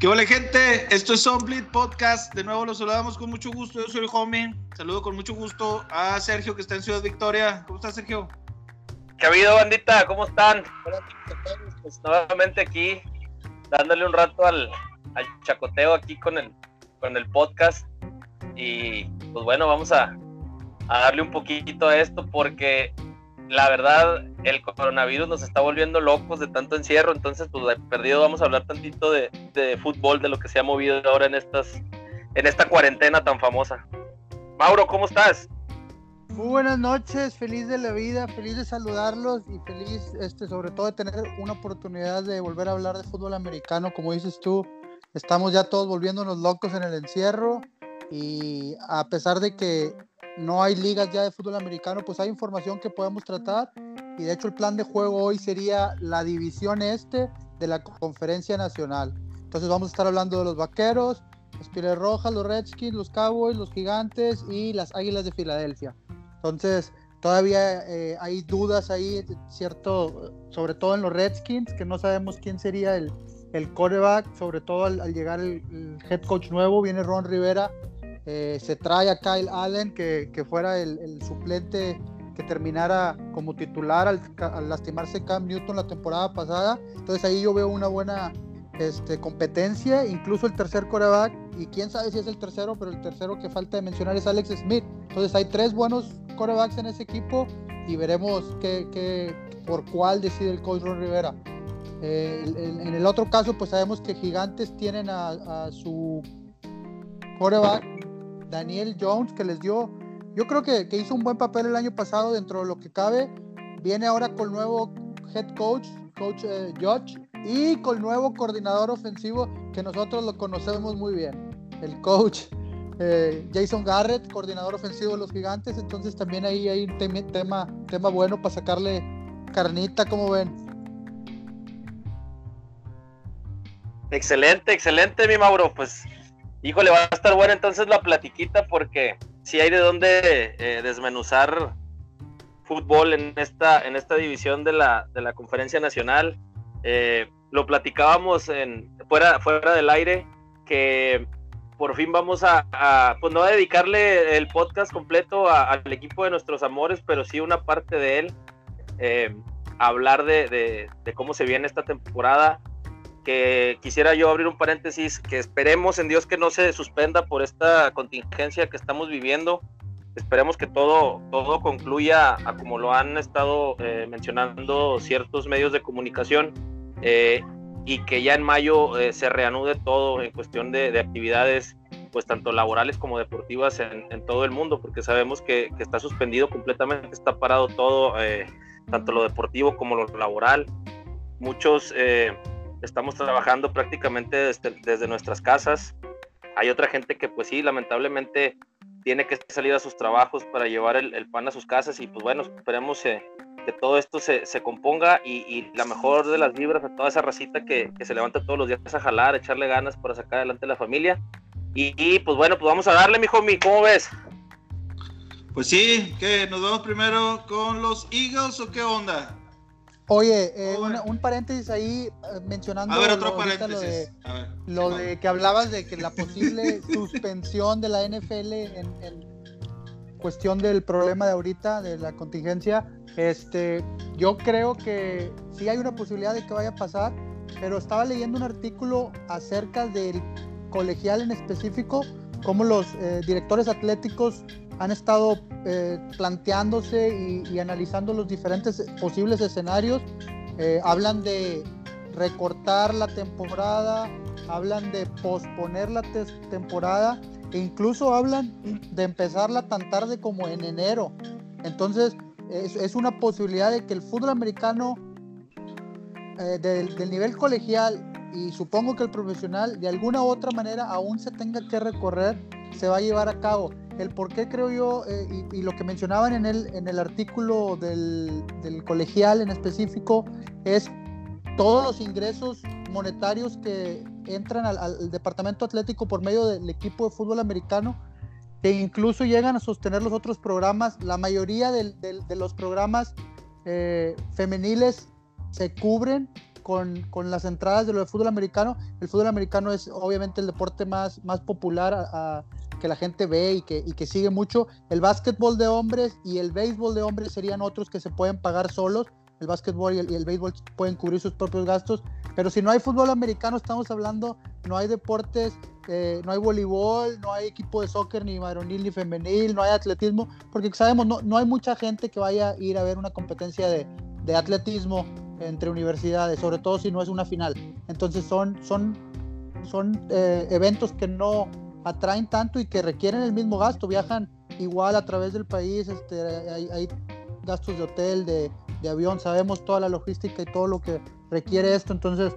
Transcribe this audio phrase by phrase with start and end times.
[0.00, 0.86] ¿Qué hola gente?
[0.88, 2.34] Esto es Somblit Podcast.
[2.34, 3.80] De nuevo los saludamos con mucho gusto.
[3.80, 4.54] Yo soy el homie.
[4.74, 7.64] Saludo con mucho gusto a Sergio que está en Ciudad Victoria.
[7.66, 8.26] ¿Cómo estás, Sergio?
[9.18, 10.06] ¿Qué ha habido, bandita?
[10.06, 10.62] ¿Cómo están?
[11.82, 13.02] Pues nuevamente aquí,
[13.68, 14.70] dándole un rato al,
[15.16, 16.50] al chacoteo aquí con el,
[16.98, 17.86] con el podcast.
[18.56, 19.04] Y
[19.34, 20.16] pues bueno, vamos a,
[20.88, 22.94] a darle un poquito a esto porque
[23.50, 28.20] la verdad, el coronavirus nos está volviendo locos de tanto encierro, entonces pues de perdido
[28.20, 31.34] vamos a hablar tantito de, de, fútbol, de lo que se ha movido ahora en
[31.34, 31.74] estas,
[32.34, 33.86] en esta cuarentena tan famosa.
[34.58, 35.48] Mauro, ¿cómo estás?
[36.30, 40.86] Muy buenas noches, feliz de la vida, feliz de saludarlos y feliz este, sobre todo
[40.86, 44.66] de tener una oportunidad de volver a hablar de fútbol americano, como dices tú,
[45.12, 47.60] estamos ya todos volviéndonos locos en el encierro
[48.10, 49.92] y a pesar de que
[50.38, 53.72] no hay ligas ya de fútbol americano, pues hay información que podemos tratar.
[54.18, 58.56] Y de hecho el plan de juego hoy sería la división este de la conferencia
[58.56, 59.14] nacional.
[59.36, 61.22] Entonces vamos a estar hablando de los vaqueros,
[61.58, 65.94] los Pieles Rojas, los Redskins, los Cowboys, los Gigantes y las Águilas de Filadelfia.
[66.36, 72.38] Entonces todavía eh, hay dudas ahí, cierto, sobre todo en los Redskins, que no sabemos
[72.40, 73.12] quién sería el,
[73.52, 77.70] el coreback, sobre todo al, llegar el head coach nuevo, viene Ron Rivera
[78.26, 82.00] eh, se trae a Kyle Allen, que, que fuera el, el, suplente
[82.34, 84.20] que terminara como titular al,
[84.68, 86.78] lastimarse Cam Newton la temporada pasada.
[86.96, 88.32] Entonces ahí yo veo una buena
[88.78, 93.00] este, competencia, incluso el tercer coreback, y quién sabe si es el tercero, pero el
[93.00, 94.84] tercero que falta de mencionar es Alex Smith.
[95.08, 97.46] Entonces hay tres buenos corebacks en ese equipo
[97.88, 99.34] y veremos qué, qué,
[99.66, 101.34] por cuál decide el coach Ron Rivera.
[102.02, 106.22] Eh, en, en, el otro caso, pues sabemos que Gigantes tienen a, a su
[107.38, 108.00] coreback
[108.50, 109.90] Daniel Jones, que les dio,
[110.34, 112.90] yo creo que, que, hizo un buen papel el año pasado dentro de lo que
[112.90, 113.32] cabe.
[113.82, 114.92] Viene ahora con nuevo
[115.34, 115.86] head coach,
[116.18, 116.72] coach eh,
[117.44, 122.46] y con nuevo coordinador ofensivo que nosotros lo conocemos muy bien, el coach
[123.02, 125.78] eh, Jason Garrett, coordinador ofensivo de los gigantes.
[125.78, 129.02] Entonces también ahí hay un tema, tema bueno para sacarle
[129.54, 130.54] carnita, como ven.
[134.10, 135.72] Excelente, excelente, mi Mauro.
[135.72, 136.04] Pues
[136.62, 141.74] Híjole, va a estar buena entonces la platiquita porque si hay de dónde eh, desmenuzar
[142.70, 146.38] fútbol en esta, en esta división de la, de la conferencia nacional.
[146.84, 150.24] Eh, lo platicábamos en, fuera, fuera del aire,
[150.66, 151.26] que
[151.76, 156.62] por fin vamos a, pues no a dedicarle el podcast completo al equipo de nuestros
[156.62, 158.34] amores, pero sí una parte de él,
[158.98, 159.34] eh,
[159.80, 162.60] hablar de, cómo se viene esta temporada,
[163.24, 167.42] que quisiera yo abrir un paréntesis, que esperemos en Dios que no se suspenda por
[167.42, 169.60] esta contingencia que estamos viviendo.
[170.16, 175.82] Esperemos que todo, todo concluya a como lo han estado eh, mencionando ciertos medios de
[175.82, 176.52] comunicación
[177.02, 177.42] eh,
[177.84, 181.76] y que ya en mayo eh, se reanude todo en cuestión de, de, actividades,
[182.12, 185.98] pues tanto laborales como deportivas en, en todo el mundo, porque sabemos que, que, está
[185.98, 188.46] suspendido completamente, está parado todo, eh,
[188.90, 190.66] tanto lo deportivo como lo laboral.
[191.38, 191.94] Muchos
[192.82, 195.94] estamos trabajando prácticamente desde, nuestras casas.
[196.56, 198.56] Hay otra gente que pues sí, lamentablemente
[199.04, 202.22] tiene que salir a sus trabajos para llevar el, pan a sus casas y pues
[202.22, 203.24] bueno, esperemos eh,
[203.64, 207.08] que todo esto se, se componga y, y, la mejor de las vibras a toda
[207.08, 210.14] esa racita que, que, se levanta todos los días a jalar, a echarle ganas para
[210.14, 211.20] sacar adelante la familia.
[211.74, 214.10] Y, y pues bueno, pues vamos a darle, mi homie, ¿cómo ves?
[215.54, 219.36] Pues sí, que nos vamos primero con los Eagles o qué onda?
[220.12, 223.70] Oye, eh, una, un paréntesis ahí eh, mencionando a ver, otro paréntesis.
[223.70, 224.10] lo, de,
[224.66, 229.30] lo de, que hablabas de que la posible suspensión de la NFL en, en,
[230.18, 233.84] cuestión del problema de ahorita, de la contingencia, este,
[234.16, 237.12] yo creo que sí hay una posibilidad de que vaya a pasar,
[237.60, 240.20] pero estaba leyendo un artículo acerca del
[240.70, 242.02] colegial en específico,
[242.44, 244.44] cómo los eh, directores atléticos
[244.80, 250.02] han estado eh, planteándose y, analizando los diferentes posibles escenarios.
[250.56, 251.62] Eh, hablan de
[252.14, 254.10] recortar la temporada,
[254.48, 257.20] hablan de posponer la te temporada
[257.52, 258.58] e incluso hablan
[258.92, 261.12] de empezarla tan tarde como en enero.
[261.62, 262.16] Entonces
[262.50, 264.94] es, es una posibilidad de que el fútbol americano
[266.38, 268.02] eh, del, del nivel colegial
[268.34, 272.40] y supongo que el profesional de alguna u otra manera aún se tenga que recorrer,
[272.78, 273.70] se va a llevar a cabo
[274.00, 277.76] el por qué creo yo, eh, y, lo que mencionaban en el, en el artículo
[277.76, 280.24] del, del colegial en específico,
[280.64, 280.90] es
[281.56, 287.40] todos los ingresos monetarios que entran al, departamento atlético por medio del equipo de fútbol
[287.40, 287.96] americano,
[288.62, 291.02] que incluso llegan a sostener los otros programas.
[291.02, 293.14] La mayoría de los programas
[293.64, 295.08] eh, femeniles
[295.50, 296.28] se cubren
[296.62, 298.76] con, con, las entradas de lo de fútbol americano.
[299.00, 302.44] El fútbol americano es obviamente el deporte más, más popular a,
[302.80, 304.66] que la gente ve y que, y que sigue mucho.
[304.88, 308.72] El básquetbol de hombres y el béisbol de hombres serían otros que se pueden pagar
[308.72, 309.06] solos.
[309.38, 312.02] El básquetbol y el, béisbol pueden cubrir sus propios gastos.
[312.34, 314.36] Pero si no hay fútbol americano, estamos hablando,
[314.68, 315.54] no hay deportes,
[315.88, 319.70] eh, no hay voleibol, no hay equipo de soccer ni varonil ni femenil, no hay
[319.70, 323.10] atletismo, porque sabemos, no, no hay mucha gente que vaya a ir a ver una
[323.10, 323.86] competencia de,
[324.24, 325.06] de atletismo
[325.40, 327.54] entre universidades, sobre todo si no es una final.
[327.88, 328.96] Entonces son, son,
[329.64, 331.48] son eh, eventos que no
[331.84, 334.28] atraen tanto y que requieren el mismo gasto, viajan
[334.58, 336.88] igual a través del país, este, hay,
[337.44, 338.50] gastos de hotel, de,
[338.82, 341.00] de avión, sabemos toda la logística y todo lo que
[341.30, 342.36] requiere esto, entonces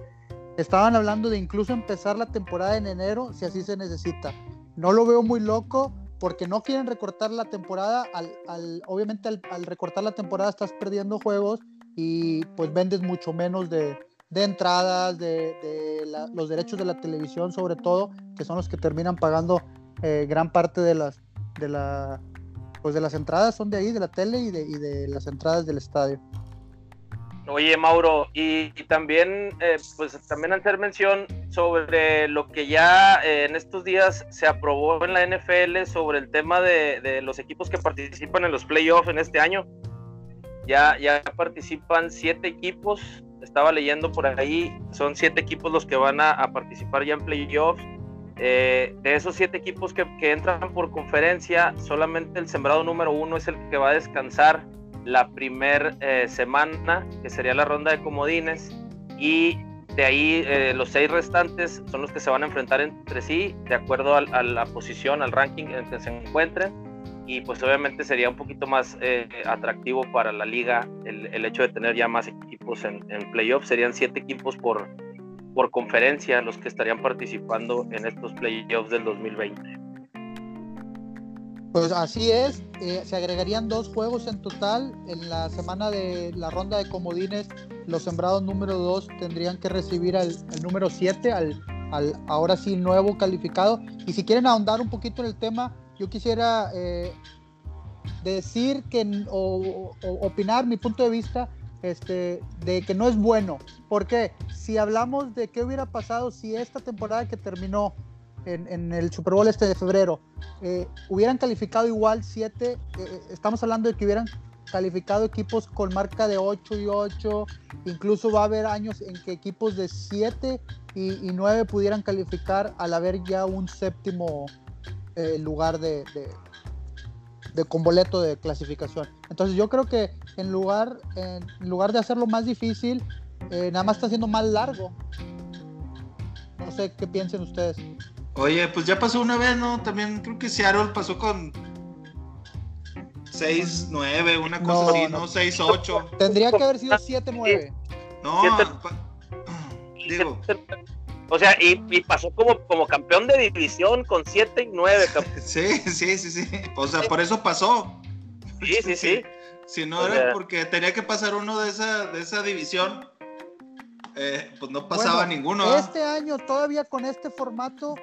[0.56, 4.32] estaban hablando de incluso empezar la temporada en enero si así se necesita.
[4.76, 9.42] No lo veo muy loco porque no quieren recortar la temporada, al, al obviamente al,
[9.50, 11.60] al, recortar la temporada estás perdiendo juegos
[11.96, 13.98] y pues vendes mucho menos de,
[14.30, 18.76] de entradas, de, la, los derechos de la televisión sobre todo, que son los que
[18.76, 19.62] terminan pagando
[20.02, 21.20] eh, gran parte de las,
[21.60, 22.20] de, la,
[22.82, 25.26] pues de las entradas, son de ahí, de la tele y de, y de las
[25.26, 26.20] entradas del estadio.
[27.46, 33.44] Oye, Mauro, y, y también, eh, pues también hacer mención sobre lo que ya eh,
[33.44, 37.68] en estos días se aprobó en la NFL sobre el tema de, de los equipos
[37.68, 39.66] que participan en los playoffs en este año.
[40.66, 46.20] Ya, ya participan siete equipos, estaba leyendo por ahí, son siete equipos los que van
[46.20, 47.84] a, a participar ya en playoffs.
[48.36, 53.36] Eh, de esos siete equipos que, que entran por conferencia, solamente el sembrado número uno
[53.36, 54.64] es el que va a descansar
[55.04, 58.76] la primer eh, semana, que sería la ronda de comodines,
[59.18, 59.58] y
[59.94, 63.54] de ahí eh, los seis restantes son los que se van a enfrentar entre sí,
[63.68, 66.72] de acuerdo a, a, la posición, al ranking en que se encuentren,
[67.26, 71.62] y pues obviamente sería un poquito más eh, atractivo para la liga el, el, hecho
[71.62, 72.53] de tener ya más equipos
[72.84, 74.88] en, en playoffs, serían siete equipos por,
[75.54, 79.84] por conferencia los que estarían participando en estos playoffs del 2020.
[81.72, 84.94] Pues así es, eh, se agregarían dos juegos en total.
[85.08, 87.48] En la semana de la ronda de comodines,
[87.86, 90.32] los sembrados número 2 tendrían que recibir al,
[90.62, 91.60] número 7, al,
[91.90, 93.80] al, ahora sí nuevo calificado.
[94.06, 97.12] Y si quieren ahondar un poquito en el tema, yo quisiera eh,
[98.22, 99.24] decir que,
[100.20, 101.48] opinar mi punto de vista
[101.84, 103.58] este, de que no es bueno.
[103.88, 107.94] Porque si hablamos de qué hubiera pasado si esta temporada que terminó
[108.46, 110.20] en, el Super Bowl este de febrero,
[110.60, 114.26] eh, hubieran calificado igual 7, eh, estamos hablando de que hubieran
[114.70, 117.46] calificado equipos con marca de 8 y 8,
[117.86, 120.60] incluso va a haber años en que equipos de 7
[120.94, 124.46] y, y 9 pudieran calificar al haber ya un séptimo
[125.16, 126.04] eh, lugar de,
[127.54, 129.08] de, con boleto de clasificación.
[129.30, 133.02] Entonces yo creo que en lugar, en lugar de hacerlo más difícil,
[133.50, 134.92] eh, nada más está haciendo más largo.
[136.58, 137.76] No sé qué piensen ustedes.
[138.34, 139.80] Oye, pues ya pasó una vez, ¿no?
[139.82, 141.52] También creo que Seattle pasó con
[143.32, 145.68] 6-9, una cosa no, así, ¿no?
[145.68, 146.18] 6-8.
[146.18, 147.72] Tendría que haber sido 7-9.
[148.24, 148.42] No,
[150.08, 150.40] digo.
[151.30, 155.06] O sea, y, y, pasó como, como campeón de división con 7 y 9.
[155.40, 156.48] Sí, sí, sí, sí.
[156.76, 158.00] O sea, por eso pasó.
[158.60, 159.22] Sí, sí, sí.
[159.66, 163.08] Si no era porque tenía que pasar uno de esa, de esa división,
[164.16, 165.76] eh, pues no pasaba bueno, ninguno.
[165.76, 167.94] Este año, todavía con este formato,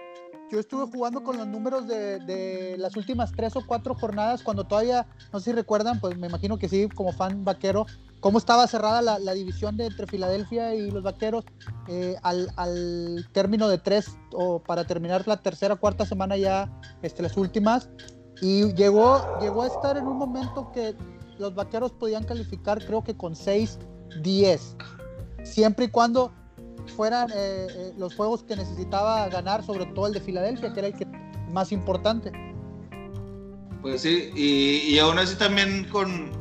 [0.49, 4.63] yo estuve jugando con los números de, de, las últimas tres o cuatro jornadas, cuando
[4.63, 7.85] todavía, no sé si recuerdan, pues me imagino que sí, como fan vaquero,
[8.21, 11.43] cómo estaba cerrada la, división entre Filadelfia y los vaqueros
[11.87, 17.35] eh, al, término de tres, o para terminar la tercera cuarta semana ya, este, las
[17.35, 17.89] últimas,
[18.39, 20.95] y llegó, llegó a estar en un momento que
[21.39, 24.59] los vaqueros podían calificar, creo que con 6-10,
[25.43, 26.31] siempre y cuando
[26.95, 30.87] fueran eh, eh, los juegos que necesitaba ganar, sobre todo el de Filadelfia, que era
[30.89, 31.07] el que
[31.51, 32.31] más importante.
[33.81, 36.40] Pues sí, y aún así también con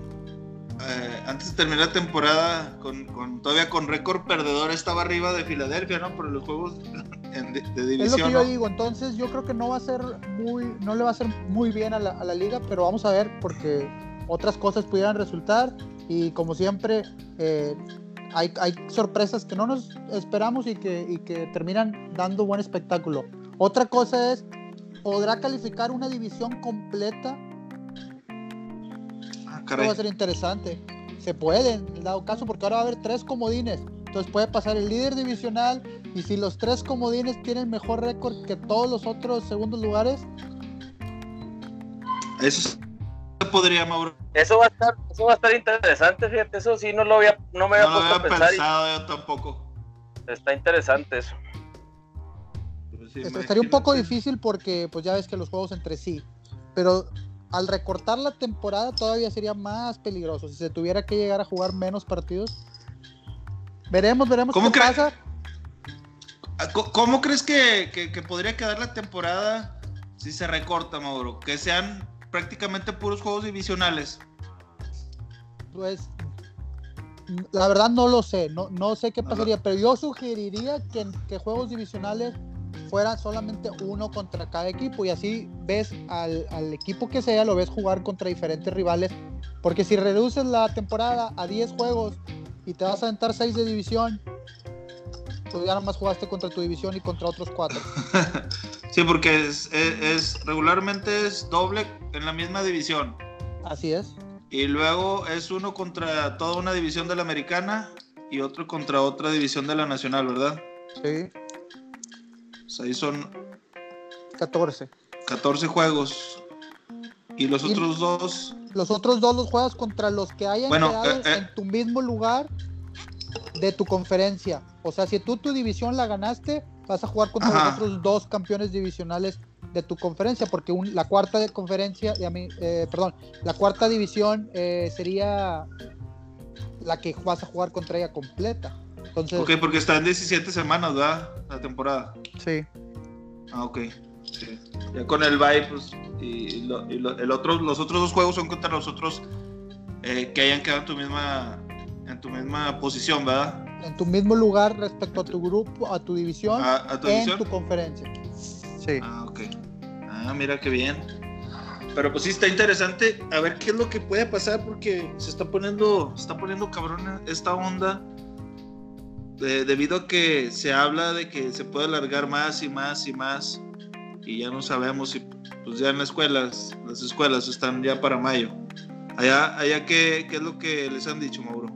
[0.89, 5.45] eh, antes de terminar la temporada, con, con todavía con récord perdedor estaba arriba de
[5.45, 6.15] Filadelfia, ¿no?
[6.17, 6.75] Por los juegos
[7.33, 8.01] en, de, de, división.
[8.01, 8.43] Es lo que ¿no?
[8.43, 10.01] yo digo, entonces yo creo que no va a ser
[10.39, 13.05] muy, no le va a ser muy bien a la, a la liga, pero vamos
[13.05, 13.89] a ver porque
[14.29, 15.75] otras cosas pudieran resultar
[16.09, 17.03] y como siempre
[17.39, 17.77] eh,
[18.35, 23.25] hay, hay, sorpresas que no nos esperamos y que, y que terminan dando buen espectáculo.
[23.59, 24.45] Otra cosa es,
[25.03, 27.37] ¿podrá calificar una división completa?
[29.71, 30.81] Va a ser interesante.
[31.19, 33.81] Se puede, en dado caso, porque ahora va a haber tres comodines.
[34.07, 35.83] Entonces puede pasar el líder divisional
[36.15, 40.27] y si los tres comodines tienen mejor récord que todos los otros segundos lugares.
[42.41, 42.79] Eso
[43.53, 44.15] podría, Mauro.
[44.35, 47.39] Eso va a estar, eso va a estar interesante, fíjate, eso sí no lo había,
[47.53, 48.49] no me había no puesto lo había a pensar.
[48.49, 49.73] pensado y, yo tampoco.
[50.27, 51.35] está interesante eso.
[52.97, 56.23] Pues sí, Estaría un poco difícil porque pues ya ves que los juegos entre sí,
[56.75, 57.07] pero
[57.53, 61.73] al recortar la temporada todavía sería más peligroso si se tuviera que llegar a jugar
[61.73, 62.65] menos partidos.
[63.91, 65.13] Veremos, veremos ¿Cómo qué pasa.
[66.59, 69.81] Ah, ¿Cómo crees que, que- que podría quedar la temporada
[70.17, 71.41] si se recorta, Mauro?
[71.41, 74.19] Que sean prácticamente puros juegos divisionales.
[75.73, 76.09] Pues
[77.53, 81.39] la verdad no lo sé, no, no sé qué pasaría, pero yo sugeriría que, que
[81.39, 82.35] juegos divisionales
[82.89, 87.55] fueran solamente uno contra cada equipo y así ves al, al equipo que sea, lo
[87.55, 89.11] ves jugar contra diferentes rivales,
[89.63, 92.17] porque si reduces la temporada a 10 juegos
[92.67, 94.21] y te vas a aventar 6 de división,
[95.51, 97.79] pues ya nomás jugaste contra tu división y contra otros 4.
[98.93, 103.15] Sí, porque es, es- es- regularmente es doble en la misma división.
[103.65, 104.17] Así es.
[104.51, 107.89] Y luego es uno contra toda una división de la americana
[108.33, 110.61] y otro contra otra división de la nacional, ¿verdad?
[111.05, 111.31] Sí,
[112.71, 113.29] Pues ahí son
[114.39, 114.89] 14.
[115.27, 116.41] 14 juegos.
[117.37, 120.91] Y los Y- otros dos, Los otros dos los juegas contra los que hayan Bueno,
[120.91, 121.35] quedado eh, eh.
[121.39, 122.47] en tu mismo lugar
[123.61, 124.63] de tu conferencia.
[124.85, 127.65] O sea, si tú tu división la ganaste, vas a jugar contra Ajá.
[127.65, 129.41] los otros dos campeones divisionales
[129.75, 133.13] de tu conferencia, porque un- la cuarta de conferencia, eh, perdón,
[133.43, 135.67] la cuarta división sería
[136.81, 138.77] la que vas a jugar contra ella completa.
[139.09, 141.31] Entonces, ok, porque está en 17 semanas, ¿verdad?
[141.49, 142.15] La temporada.
[142.39, 142.65] sí.
[143.53, 143.79] Ah, ok.
[144.23, 144.61] Sí.
[144.95, 145.91] Ya con el bye, pues,
[146.21, 149.23] y, lo- y lo- el otro, los otros dos juegos son contra los otros
[150.05, 151.59] eh, que hayan quedado en tu misma,
[152.07, 153.67] en tu misma posición, ¿verdad?
[153.85, 157.15] En tu mismo lugar respecto a tu grupo, a tu división, A, a tu en
[157.15, 157.39] división.
[157.39, 158.11] tu conferencia.
[158.35, 159.01] Sí.
[159.03, 159.41] Ah, ok.
[160.09, 160.97] Ah, mira qué bien.
[161.95, 165.31] Pero pues sí está interesante a ver qué es lo que puede pasar porque se
[165.31, 168.01] está poniendo, se está poniendo cabrona esta onda
[169.41, 173.13] eh, debido a que se habla de que se puede alargar más y más y
[173.13, 173.61] más
[174.25, 175.21] y ya no sabemos si
[175.65, 178.51] pues ya en las escuelas, las escuelas están ya para mayo.
[179.17, 181.69] Allá, allá qué, qué es lo que les han dicho, Mauro.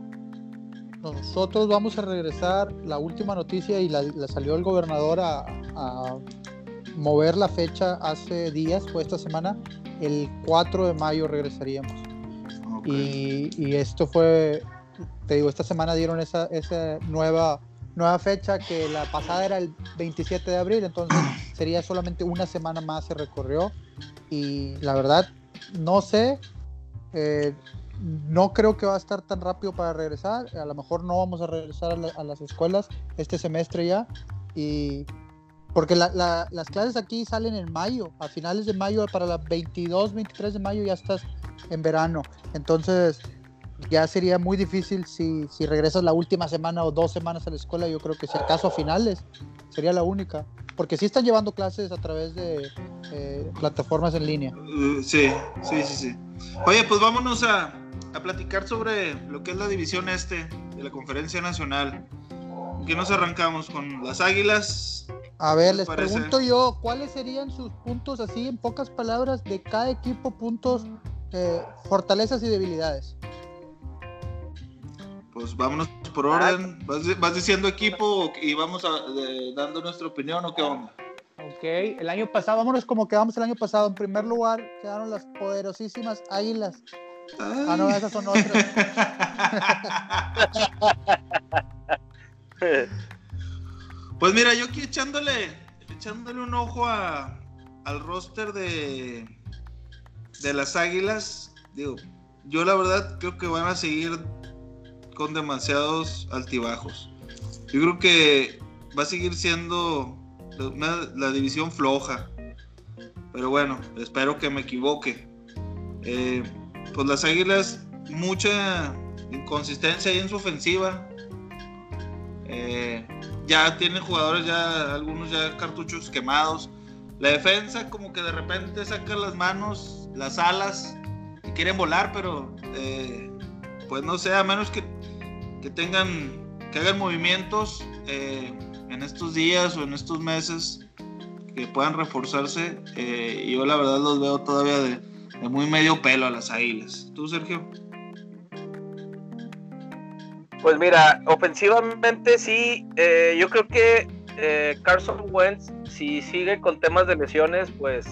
[1.03, 5.41] Nosotros vamos a regresar, la última noticia y la, la salió el gobernador a,
[5.77, 6.19] a
[6.97, 9.57] mover la fecha hace días, fue esta semana,
[10.01, 11.93] el 4 de mayo regresaríamos.
[12.77, 12.87] Ok.
[12.89, 14.63] Y, y esto fue,
[15.27, 17.61] te digo, esta semana dieron esa, esa nueva,
[17.97, 21.19] nueva fecha que la pasada era el 27 de abril, entonces
[21.55, 23.73] sería solamente una semana más se recorrió.
[24.31, 25.29] Y la verdad,
[25.79, 26.39] no sé,
[27.13, 27.55] eh,
[28.29, 30.47] no creo que va a estar tan rápido para regresar.
[30.57, 34.07] A lo mejor no vamos a regresar a, la- a las escuelas este semestre ya.
[34.57, 35.07] Y
[35.73, 39.45] porque la- la- las clases aquí salen en mayo, a finales de mayo, para las
[39.45, 41.23] 22, 23 de mayo ya estás
[41.71, 42.23] en verano.
[42.53, 43.21] Entonces
[43.91, 47.57] ya sería muy difícil si, si regresas la última semana o dos semanas a la
[47.57, 47.89] escuela.
[47.89, 49.25] Yo creo que si acaso a finales
[49.71, 50.47] sería la única.
[50.77, 52.69] Porque sí están llevando clases a través de
[53.13, 54.53] eh, plataformas en línea.
[54.53, 56.17] Uh, sí, sí, sí, sí.
[56.67, 57.73] Oye, pues vámonos a,
[58.13, 62.09] a platicar sobre lo que es la división este de la Conferencia Nacional.
[62.87, 63.71] ¿Qué nos arrancamos?
[63.71, 65.07] ¿Con las Águilas?
[65.39, 66.13] A ver, ¿Qué les les parece?
[66.15, 70.87] pregunto yo, ¿cuáles serían sus puntos así en pocas palabras de cada equipo, puntos,
[71.33, 73.17] eh, fortalezas y debilidades?
[75.35, 76.79] Pues vámonos por orden.
[76.87, 80.95] ¿Vas, di- vas diciendo equipo y vamos a- de- dando nuestra opinión o qué onda?
[81.39, 83.89] Ok, el año pasado, vámonos como quedamos el año pasado.
[83.89, 86.83] En primer lugar quedaron las poderosísimas Águilas.
[87.41, 88.65] Ah, no, esas son otras.
[94.19, 95.55] Pues mira, yo aquí echándole,
[95.91, 97.39] echándole un ojo a,
[97.85, 99.27] al roster de,
[100.41, 101.97] de las Águilas, digo,
[102.45, 104.13] yo la verdad creo que van a seguir
[105.15, 107.11] con demasiados altibajos.
[107.73, 108.59] Yo creo que
[108.99, 110.17] va a seguir siendo
[110.59, 112.29] una- la división floja.
[113.33, 115.29] Pero bueno, espero que me equivoque.
[116.03, 116.43] Eh,
[116.95, 118.95] pues las Águilas, mucha
[119.33, 121.09] inconsistencia ahí en su ofensiva.
[122.47, 123.07] Eh,
[123.47, 126.71] ya tienen jugadores, ya algunos ya cartuchos quemados.
[127.19, 130.95] La defensa como que de repente saca las manos, las alas
[131.43, 133.31] y quieren volar, pero eh,
[133.89, 134.85] pues no sé, a menos que,
[135.65, 138.53] que tengan, que hagan movimientos eh,
[138.91, 140.87] en estos días o en estos meses
[141.57, 142.79] que puedan reforzarse.
[142.97, 145.01] eh, yo la verdad los veo todavía de,
[145.49, 147.11] muy medio pelo a las águilas.
[147.15, 147.67] ¿Tú, Sergio?
[150.61, 154.07] Pues mira, ofensivamente sí, eh, yo creo que
[154.37, 158.07] eh, Carson Wentz, si sigue con temas de lesiones, pues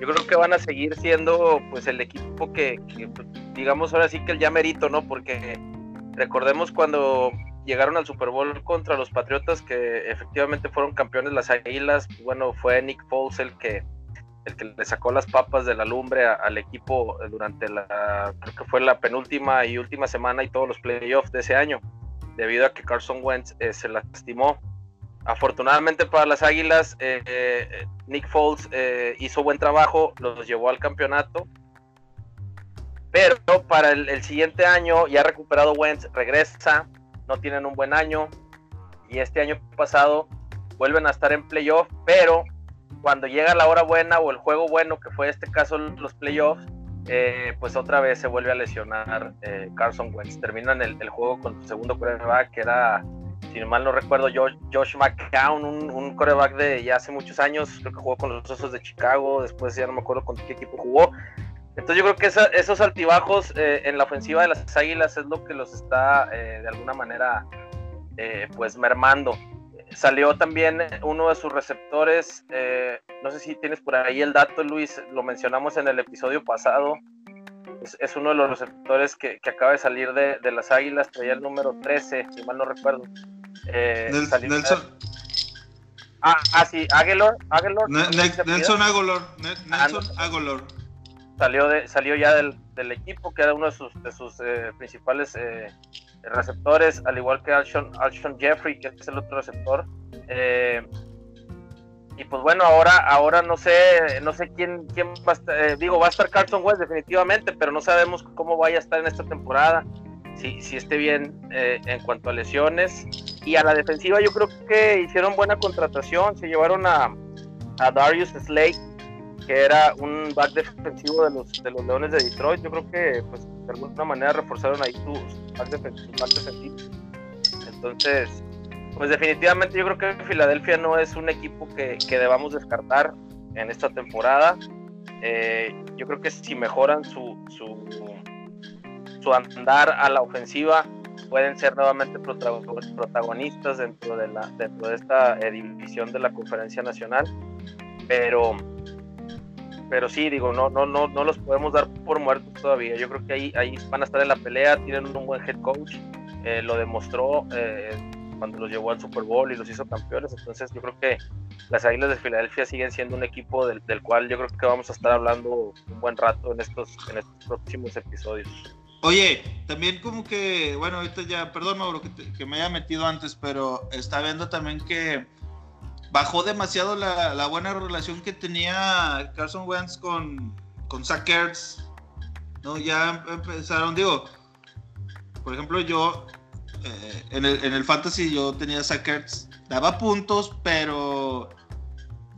[0.00, 3.10] yo creo que van a seguir siendo pues el equipo que, que,
[3.52, 5.06] digamos ahora sí que el ya merito, ¿no?
[5.06, 5.58] Porque
[6.16, 7.30] recordemos cuando
[7.64, 12.08] llegaron al Super Bowl contra los Patriotas, que efectivamente fueron campeones las Águilas.
[12.24, 13.84] Bueno, fue Nick Foles el que,
[14.44, 18.64] el que le sacó las papas de la lumbre al equipo durante la, creo que
[18.64, 21.80] fue la penúltima y última semana y todos los playoffs de ese año,
[22.36, 24.58] debido a que Carson Wentz eh, se lastimó.
[25.24, 28.68] Afortunadamente para las Águilas, eh, eh, Nick Foles
[29.18, 31.48] hizo buen trabajo, los llevó al campeonato
[33.16, 36.86] pero para el, siguiente año, ya recuperado Wentz, regresa,
[37.26, 38.28] no tienen un buen año.
[39.08, 40.28] Y este año pasado
[40.76, 42.44] vuelven a estar en playoff, pero
[43.00, 46.66] cuando llega la hora buena o el juego bueno, que fue este caso los playoffs,
[47.08, 50.38] eh, pues otra vez se vuelve a lesionar eh, Carson Wentz.
[50.38, 53.02] Terminan el, el, juego con su segundo coreback, que era,
[53.50, 57.78] si mal no recuerdo, Josh, Josh McCown, un, un coreback de ya hace muchos años,
[57.80, 60.52] creo que jugó con los Osos de Chicago, después ya no me acuerdo con qué
[60.52, 61.12] equipo jugó,
[61.76, 65.44] entonces yo creo que esos altibajos eh, en la ofensiva de las Águilas es lo
[65.44, 67.46] que los está eh, de alguna manera
[68.16, 69.38] eh, pues mermando.
[69.94, 72.44] Salió también uno de sus receptores,
[73.22, 76.94] no sé si tienes por ahí el dato Luis, lo mencionamos en el episodio pasado,
[78.00, 81.76] es, uno de los receptores que, acaba de salir de, las Águilas, traía el número
[81.82, 83.04] 13, si mal no recuerdo.
[83.72, 84.80] Nelson.
[86.20, 87.36] Ah, ah, sí, Aguilar.
[88.44, 89.20] Nelson Aguilar.
[89.38, 90.62] Nelson Aguilar
[91.38, 94.70] salió, de, salió ya del, del equipo, que era uno de sus, de sus eh,
[94.78, 95.66] principales eh,
[96.22, 99.84] receptores, al igual que Alshon, Alshon, Jeffrey, que es el otro receptor.
[100.28, 100.82] Eh,
[102.16, 105.98] y pues bueno, ahora, ahora no sé, no sé quién, quién va a estar, digo,
[105.98, 109.22] va a estar Carlton West definitivamente, pero no sabemos cómo vaya a estar en esta
[109.24, 109.84] temporada,
[110.34, 113.06] si, si esté bien en cuanto a lesiones.
[113.44, 117.14] Y a la defensiva yo creo que hicieron buena contratación, se llevaron a,
[117.80, 118.95] a Darius Slade,
[119.46, 122.62] que era un back defensivo de los, de los Leones de Detroit.
[122.62, 126.90] Yo creo que pues, de alguna manera reforzaron ahí sus back, defensivos.
[127.72, 128.42] Entonces,
[128.96, 133.14] pues definitivamente yo creo que Filadelfia no es un equipo que, que debamos descartar
[133.54, 134.58] en esta temporada.
[135.22, 137.84] Eh, yo creo que si mejoran su, su,
[139.20, 140.84] su andar a la ofensiva,
[141.28, 146.82] pueden ser nuevamente protagonistas dentro de, la, dentro de esta eh, división de la conferencia
[146.82, 147.26] nacional.
[148.08, 148.56] Pero
[149.88, 152.96] pero sí, digo, no, no, no, no los podemos dar por muertos todavía.
[152.96, 155.60] Yo creo que ahí, ahí van a estar en la pelea, tienen un buen head
[155.60, 155.94] coach,
[156.44, 157.90] eh, lo demostró eh,
[158.38, 160.34] cuando los llevó al Super Bowl y los hizo campeones.
[160.36, 161.18] Entonces yo creo que
[161.70, 164.90] las Águilas de Filadelfia siguen siendo un equipo del, del, cual yo creo que vamos
[164.90, 168.48] a estar hablando un buen rato en estos, en estos próximos episodios.
[169.02, 173.36] Oye, también como que, bueno, ahorita ya, perdón Mauro que, que me haya metido antes,
[173.36, 175.26] pero está viendo también que
[176.16, 180.56] bajó demasiado la, buena relación que tenía Carson Wentz con,
[180.88, 181.28] con Zach
[182.62, 182.78] ¿no?
[182.78, 184.24] Ya empezaron, digo,
[185.44, 186.26] por ejemplo, yo
[186.84, 189.06] eh, en, el, Fantasy yo tenía Zach
[189.68, 191.50] daba puntos, pero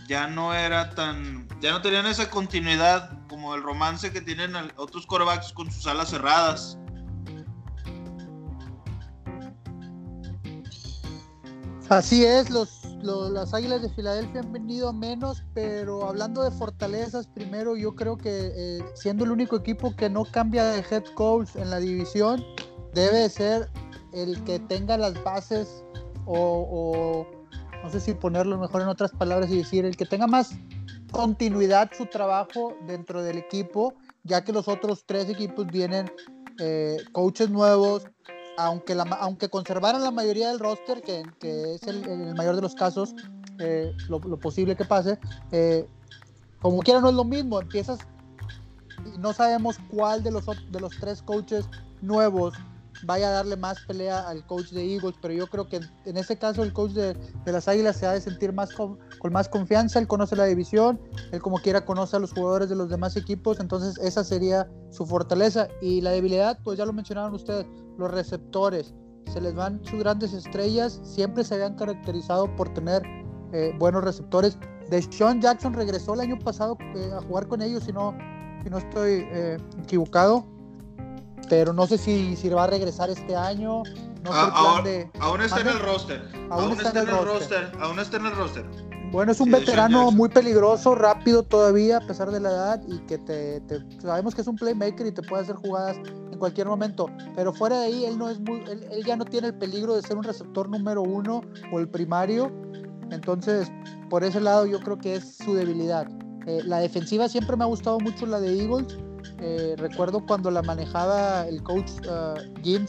[0.08, 5.06] ya no era tan, ya no tenían esa continuidad como el romance que tienen otros
[5.06, 6.76] corebacks con sus alas cerradas.
[11.88, 17.76] Así es, los las Águilas de Filadelfia han venido menos, pero hablando de fortalezas, primero
[17.76, 21.70] yo creo que eh, siendo el único equipo que no cambia de head coach en
[21.70, 22.44] la división,
[22.94, 23.70] debe ser
[24.12, 25.84] el que tenga las bases
[26.26, 27.26] o,
[27.82, 30.50] no sé si ponerlo mejor en otras palabras y decir, el que tenga más
[31.11, 36.11] continuidad su trabajo dentro del equipo, ya que los otros tres equipos vienen
[36.58, 38.04] eh, coaches nuevos,
[38.59, 42.62] aunque, la, aunque conservaran la mayoría del roster, que, que es el, el, mayor de
[42.62, 43.14] los casos,
[43.61, 45.18] eh, lo, lo, posible que pase,
[45.53, 45.87] eh,
[46.61, 48.01] como quiera no es lo mismo, empiezas
[49.18, 51.68] no sabemos cuál de los, de los tres coaches
[52.03, 52.55] nuevos
[53.05, 56.37] vaya a darle más pelea al coach de Eagles, pero yo creo que en este
[56.37, 59.49] caso el coach de, de las Águilas se ha de sentir más con, con, más
[59.49, 63.16] confianza, él conoce la división, él como quiera conoce a los jugadores de los demás
[63.16, 67.66] equipos, entonces esa sería su fortaleza y la debilidad, pues ya lo mencionaron ustedes,
[67.98, 68.94] los receptores,
[69.30, 73.02] se les van sus grandes estrellas, siempre se habían caracterizado por tener
[73.52, 74.58] eh, buenos receptores.
[74.88, 78.16] De Sean Jackson regresó el año pasado eh, a jugar con ellos, si no,
[78.62, 80.46] si no estoy eh, equivocado
[81.48, 83.82] pero no sé si, si va a regresar este año.
[84.22, 86.22] No ah, aún, aún, está en el roster.
[86.50, 87.72] Aún, está, en el roster.
[87.80, 88.66] Aún está en el roster.
[89.11, 93.16] Bueno, es un veterano muy peligroso, rápido todavía, a pesar de la edad, y que
[93.16, 93.62] te,
[94.00, 95.96] sabemos que es un playmaker y te puede hacer jugadas
[96.38, 97.11] en cualquier momento.
[97.35, 100.03] Pero fuera de ahí, él no es muy, él, ya no tiene el peligro de
[100.03, 102.53] ser un receptor número uno o el primario.
[103.11, 103.70] Entonces,
[104.09, 106.07] por ese lado, yo creo que es su debilidad.
[106.46, 108.96] Eh, la defensiva siempre me ha gustado mucho la de Eagles
[109.40, 112.87] eh, recuerdo cuando la manejaba el coach uh, Jim,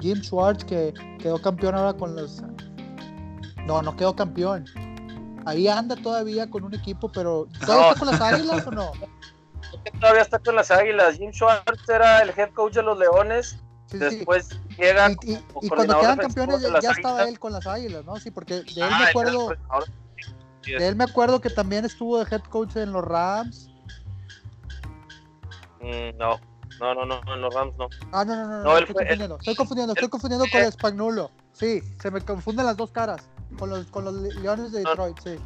[0.00, 2.42] Jim Schwartz, que quedó campeón ahora con los...
[3.66, 4.64] No, no quedó campeón.
[5.44, 8.92] Ahí anda todavía con un equipo, pero ¿todavía está con las Águilas o no?
[10.00, 11.16] Todavía está con las Águilas.
[11.16, 13.56] Jim Schwartz era el head coach de los Leones.
[13.90, 14.48] Después
[14.78, 15.10] llega.
[15.22, 18.16] Y, y, cuando quedan campeones ya, estaba él con las Águilas, ¿no?
[18.16, 19.48] Sí, porque de él me acuerdo.
[20.64, 23.68] de él me acuerdo que también estuvo de head coach en los Rams.
[25.80, 26.40] Mm, no,
[26.80, 27.88] no, no, no, en los Rams no.
[28.12, 31.30] Ah, no, no, no, no, estoy, confundiendo, estoy confundiendo, estoy confundiendo con el Spagnuolo.
[31.52, 33.28] Sí, se me confunden las dos caras.
[33.58, 35.36] Con los, con los Leones de Detroit, sí.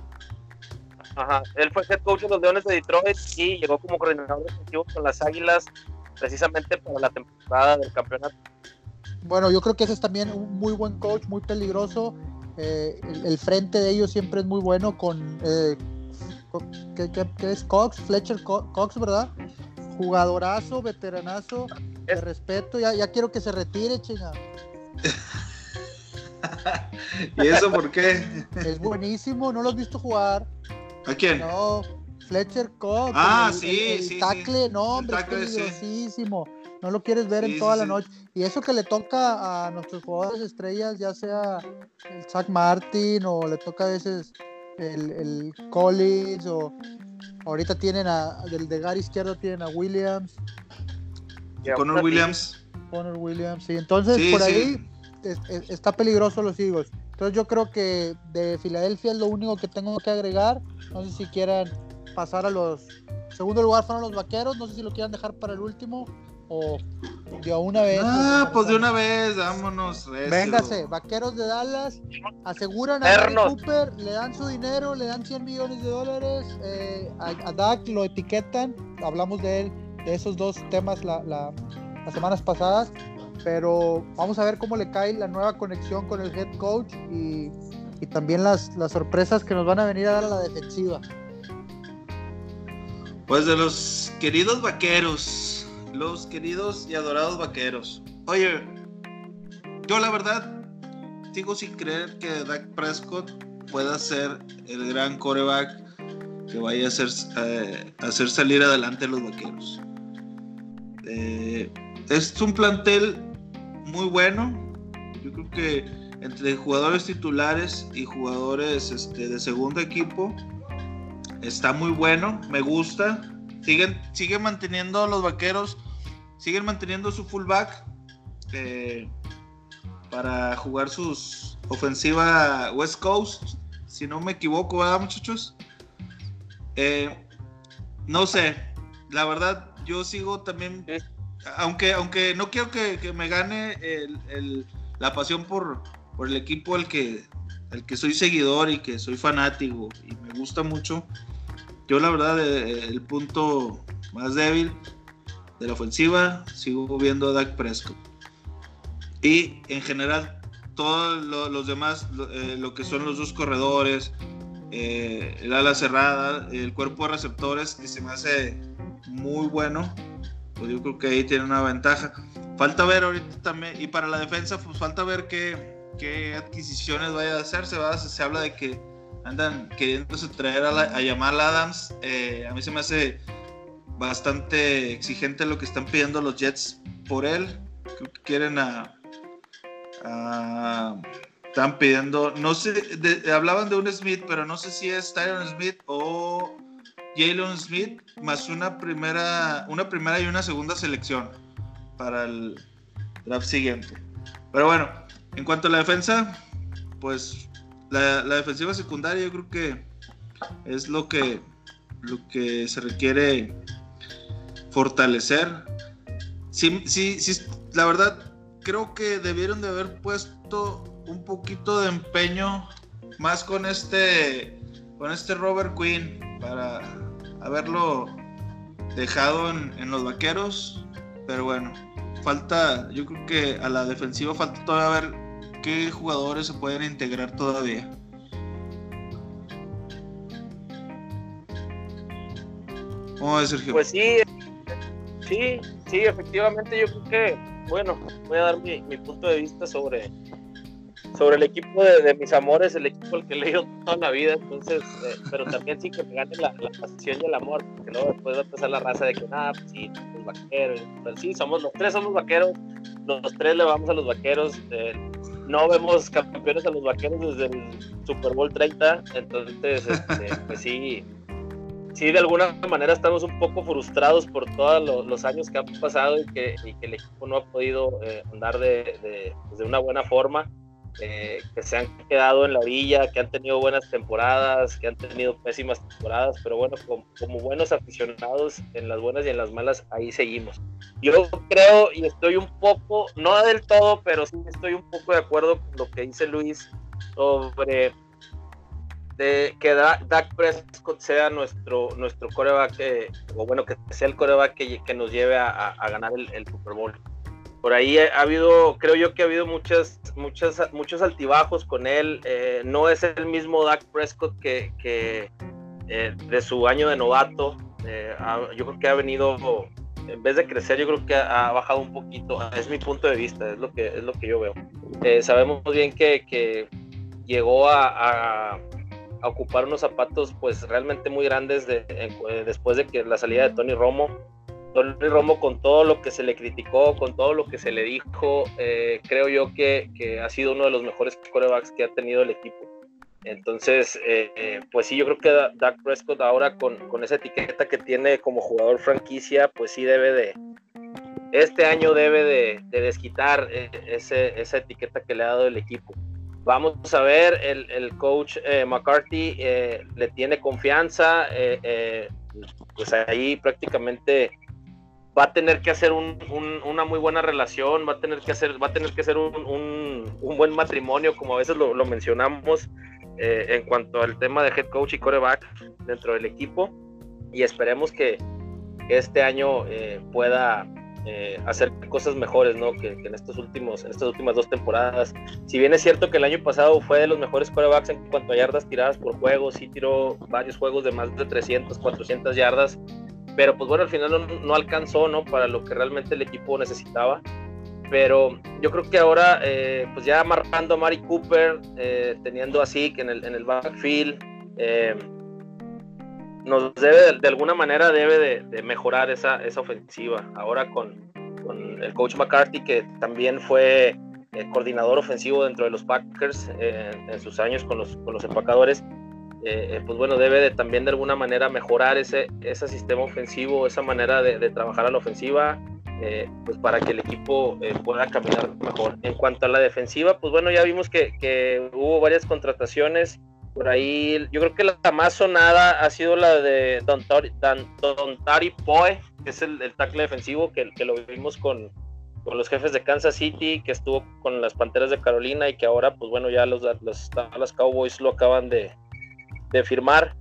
[1.16, 4.84] Ajá, él fue head coach de los Leones de Detroit y llegó como coordinador defensivo
[4.92, 5.64] con las Águilas
[6.18, 8.36] precisamente para la temporada del campeonato.
[9.22, 12.14] Bueno, yo creo que ese es también un muy buen coach, muy peligroso.
[12.58, 15.76] Eh, el, frente de ellos siempre es muy bueno con, eh,
[16.94, 18.00] ¿qué, es Cox?
[18.00, 19.30] Fletcher Cox, ¿verdad?
[19.98, 21.66] Jugadorazo, veteranazo,
[22.04, 22.78] de respeto.
[22.78, 24.32] Ya, ya quiero que se retire, chinga.
[27.36, 28.46] ¿Y eso por qué?
[28.56, 30.46] Es buenísimo, ¿no lo has visto jugar?
[31.06, 31.38] ¿A quién?
[31.38, 31.82] No,
[32.28, 33.12] Fletcher Cox.
[33.14, 34.18] Ah, sí, sí.
[34.18, 36.46] Tacle, no, hombre, es peligrosísimo.
[36.82, 38.08] No lo quieres ver en toda la noche.
[38.34, 41.58] Y eso que le toca a nuestros jugadores estrellas, ya sea
[42.10, 44.32] el Zach Martin o le toca a veces
[44.78, 46.72] el, el Collins o
[47.46, 50.36] ahorita tienen a del de Gary izquierdo tienen a Williams.
[51.74, 52.66] Connor Williams.
[52.90, 53.76] Connor Williams, sí.
[53.76, 54.88] Entonces por ahí
[55.68, 56.90] está peligroso los Eagles.
[57.16, 60.60] Entonces yo creo que de Filadelfia es lo único que tengo que agregar.
[60.92, 61.66] No sé si quieran
[62.14, 62.86] pasar a los...
[63.34, 66.04] Segundo lugar fueron los Vaqueros, no sé si lo quieran dejar para el último
[66.48, 66.76] o
[67.42, 68.02] de una vez.
[68.04, 70.10] Ah, pues de una vez, vámonos.
[70.10, 72.02] Véngase, Vaqueros de Dallas,
[72.44, 77.52] aseguran a Cooper, le dan su dinero, le dan 100 millones de dólares, eh, a,
[77.52, 79.72] Dak lo etiquetan, hablamos de él,
[80.04, 82.92] de esos dos temas la, las semanas pasadas,
[83.44, 87.50] pero vamos a ver cómo le cae la nueva conexión con el head coach y,
[88.10, 91.00] también las, las sorpresas que nos van a venir a dar a la defensiva.
[93.26, 98.02] Pues de los queridos vaqueros, los queridos y adorados vaqueros.
[98.26, 98.62] Oye,
[99.88, 100.62] yo la verdad
[101.32, 103.30] sigo sin creer que Dak Prescott
[103.70, 105.86] pueda ser el gran coreback
[106.50, 109.80] que vaya a hacer, eh, hacer salir adelante a los vaqueros.
[111.06, 111.70] Eh,
[112.08, 113.16] es un plantel
[113.86, 114.74] muy bueno.
[115.22, 120.34] Yo creo que entre jugadores titulares y jugadores este, de segundo equipo
[121.42, 123.20] está muy bueno, me gusta.
[123.62, 125.76] Siguen, siguen manteniendo los vaqueros,
[126.38, 127.84] siguen manteniendo su fullback
[128.52, 129.08] eh,
[130.10, 135.56] para jugar sus ofensiva West Coast, si no me equivoco, ¿verdad, muchachos?
[136.76, 137.16] Eh,
[138.06, 138.54] no sé,
[139.10, 140.86] la verdad, yo sigo también,
[141.56, 143.76] aunque, aunque no quiero que, me gane
[144.98, 145.82] la pasión por,
[146.16, 147.24] por el equipo al que,
[147.72, 151.04] el que soy seguidor y que soy fanático y me gusta mucho.
[151.88, 154.72] Yo la verdad eh, el punto más débil
[155.60, 157.96] de la ofensiva sigo viendo a Dak Prescott.
[159.22, 160.40] Y en general
[160.74, 164.12] todos los demás, eh, lo, que son los dos corredores,
[164.70, 168.60] eh, el ala cerrada, el cuerpo de receptores que se me hace
[169.08, 169.92] muy bueno,
[170.56, 172.12] pues yo creo que ahí tiene una ventaja.
[172.56, 177.36] Falta ver ahorita también, y para la defensa, pues falta ver qué, qué adquisiciones vaya
[177.36, 177.76] a hacerse.
[177.98, 178.80] Se, se habla de que
[179.24, 181.94] andan queriéndose traer a, a Jamal Adams.
[182.02, 183.18] Eh, a mí se me hace
[183.98, 187.60] bastante exigente lo que están pidiendo los Jets por él.
[187.98, 188.92] Creo que quieren a.
[191.46, 192.72] están pidiendo, no sé,
[193.32, 196.56] hablaban de un Smith, pero no sé si es Tyron Smith o
[197.16, 201.30] Jalen Smith, más una primera, una primera y una segunda selección
[201.96, 202.60] para el
[203.24, 203.88] draft siguiente.
[204.52, 204.88] Pero bueno,
[205.36, 206.36] en cuanto a la defensa,
[207.00, 207.48] pues
[207.90, 209.84] la, defensiva secundaria yo creo que
[210.64, 211.40] es lo que,
[212.02, 213.54] lo que se requiere
[214.70, 215.64] fortalecer.
[216.50, 222.68] Sí, sí, sí, la verdad, creo que debieron de haber puesto un poquito de empeño
[223.18, 224.58] más con este,
[224.98, 227.05] con este Robert Quinn para
[227.46, 228.06] haberlo
[228.94, 230.84] dejado en, los vaqueros.
[231.26, 231.72] Pero bueno,
[232.22, 237.34] falta, yo creo que a la defensiva falta todavía ver qué jugadores se pueden integrar
[237.34, 237.90] todavía.
[243.18, 243.72] ¿Cómo ves, Sergio?
[243.72, 244.18] Pues sí,
[245.26, 250.12] sí, sí, efectivamente yo creo que, bueno, voy a dar mi, punto de vista sobre,
[251.16, 254.34] sobre el equipo de, mis amores, el equipo al que he leído toda la vida,
[254.34, 258.12] entonces, eh, pero también sí que me gane la, pasión y el amor, porque luego
[258.12, 261.34] después va a empezar la raza de que nada, pues sí, los vaqueros, pero sí,
[261.34, 262.52] somos los tres somos vaqueros,
[263.06, 264.92] los tres le vamos a los vaqueros, eh,
[265.46, 271.04] no vemos campeones a los vaqueros desde el Super Bowl 30, entonces, este, pues sí,
[271.96, 276.20] sí, de alguna manera estamos un poco frustrados por todos los años que han pasado
[276.20, 280.50] y que, el equipo no ha podido eh, andar de, pues, de, una buena forma.
[281.00, 284.96] Eh, que se han quedado en la orilla, que han tenido buenas temporadas, que han
[284.96, 289.52] tenido pésimas temporadas, pero bueno, como, como, buenos aficionados, en las buenas y en las
[289.52, 290.60] malas, ahí seguimos.
[291.02, 295.18] Yo creo y estoy un poco, no del todo, pero sí estoy un poco de
[295.18, 296.70] acuerdo con lo que dice Luis
[297.14, 297.92] sobre
[299.16, 304.54] de que Dak Prescott sea nuestro, nuestro coreback, eh, o bueno, que sea el coreback
[304.54, 306.92] que, que nos lleve a, ganar el, Super Bowl.
[307.66, 312.20] Por ahí ha habido, creo yo que ha habido muchas, muchas, muchos altibajos con él.
[312.22, 314.72] Eh, no es el mismo Dak Prescott que,
[315.88, 317.56] eh, de su año de novato.
[318.56, 319.66] yo creo que ha venido,
[320.06, 322.38] en vez de crecer, yo creo que ha, bajado un poquito.
[322.52, 324.54] Es mi punto de vista, es lo que, es lo que yo veo.
[325.20, 326.68] sabemos bien que,
[327.26, 328.60] llegó a
[329.24, 333.56] ocupar unos zapatos pues realmente muy grandes de, eh, después de que la salida de
[333.56, 334.35] Tony Romo.
[334.76, 337.82] Tony Romo con todo lo que se le criticó, con todo lo que se le
[337.82, 341.88] dijo, eh, creo yo que, que, ha sido uno de los mejores corebacks que ha
[341.88, 342.58] tenido el equipo.
[343.24, 347.78] Entonces, eh, pues sí, yo creo que Dak Prescott ahora con, con, esa etiqueta que
[347.78, 350.34] tiene como jugador franquicia, pues sí debe de,
[351.32, 353.48] este año debe de, de desquitar
[353.86, 355.94] ese, esa etiqueta que le ha dado el equipo.
[356.44, 362.08] Vamos a ver, el, el coach eh, McCarthy eh, le tiene confianza, eh,
[362.76, 364.30] pues ahí prácticamente
[365.16, 366.18] va a tener que hacer un,
[366.64, 370.12] una muy buena relación, va a tener que hacer, va a tener que hacer un,
[370.20, 372.68] un buen matrimonio, como a veces lo, lo mencionamos
[373.18, 375.46] en cuanto al tema de head coach y coreback
[375.86, 376.70] dentro del equipo,
[377.32, 378.18] y esperemos que
[378.90, 379.64] este año
[380.12, 380.66] pueda
[381.08, 382.72] eh, hacer cosas mejores, ¿no?
[382.72, 385.14] Que, en estos últimos, en estas últimas dos temporadas.
[385.46, 388.32] Si bien es cierto que el año pasado fue de los mejores quarterbacks en cuanto
[388.32, 392.76] a yardas tiradas por juego, sí tiró varios juegos de más de 300, 400 yardas,
[393.36, 395.24] pero pues bueno, al final no, alcanzó, ¿no?
[395.24, 397.20] Para lo que realmente el equipo necesitaba.
[397.90, 402.92] Pero yo creo que ahora, eh, pues ya amarrando a Mari Cooper, eh, teniendo así
[402.92, 404.18] que en el, en el backfield,
[406.46, 410.24] nos debe, de alguna manera, debe de, mejorar esa, esa, ofensiva.
[410.34, 410.94] Ahora con,
[411.44, 413.96] con, el coach McCarthy, que también fue
[414.32, 418.24] eh, coordinador ofensivo dentro de los Packers eh, en sus años con los, con los
[418.24, 418.84] empacadores,
[419.48, 423.80] eh, pues bueno, debe de, también de alguna manera mejorar ese, ese sistema ofensivo, esa
[423.80, 425.56] manera de, trabajar a la ofensiva,
[426.44, 428.96] pues para que el equipo pueda caminar mejor.
[429.02, 433.20] En cuanto a la defensiva, pues bueno, ya vimos que, hubo varias contrataciones
[433.54, 437.04] por ahí, yo creo que la más sonada ha sido la de Don,
[438.24, 441.70] Tari Poe, que es el, tackle defensivo que, que, lo vimos con,
[442.24, 445.64] con, los jefes de Kansas City, que estuvo con las Panteras de Carolina y que
[445.64, 448.72] ahora, pues bueno, ya los, los, los Cowboys lo acaban de,
[449.50, 450.14] de, firmar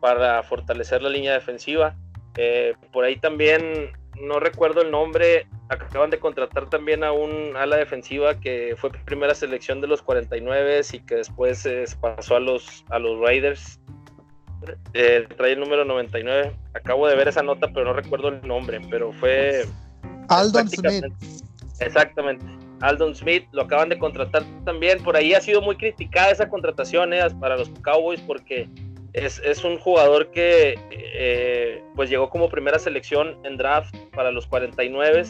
[0.00, 1.96] para fortalecer la línea defensiva.
[2.36, 7.76] Eh, por ahí también no recuerdo el nombre, acaban de contratar también a un ala
[7.76, 12.84] defensiva que fue primera selección de los 49 y que después se pasó a los,
[12.90, 13.80] a los Raiders.
[14.94, 16.54] Eh, trae el número 99.
[16.74, 19.64] Acabo de ver esa nota, pero no recuerdo el nombre, pero fue...
[20.28, 21.04] Aldon Smith.
[21.80, 22.61] Exactamente.
[22.82, 25.02] Aldon Smith lo acaban de contratar también.
[25.02, 28.68] Por ahí ha sido muy criticada esa contratación eh, para los Cowboys porque
[29.12, 35.24] es, un jugador que eh, pues llegó como primera selección en draft para los 49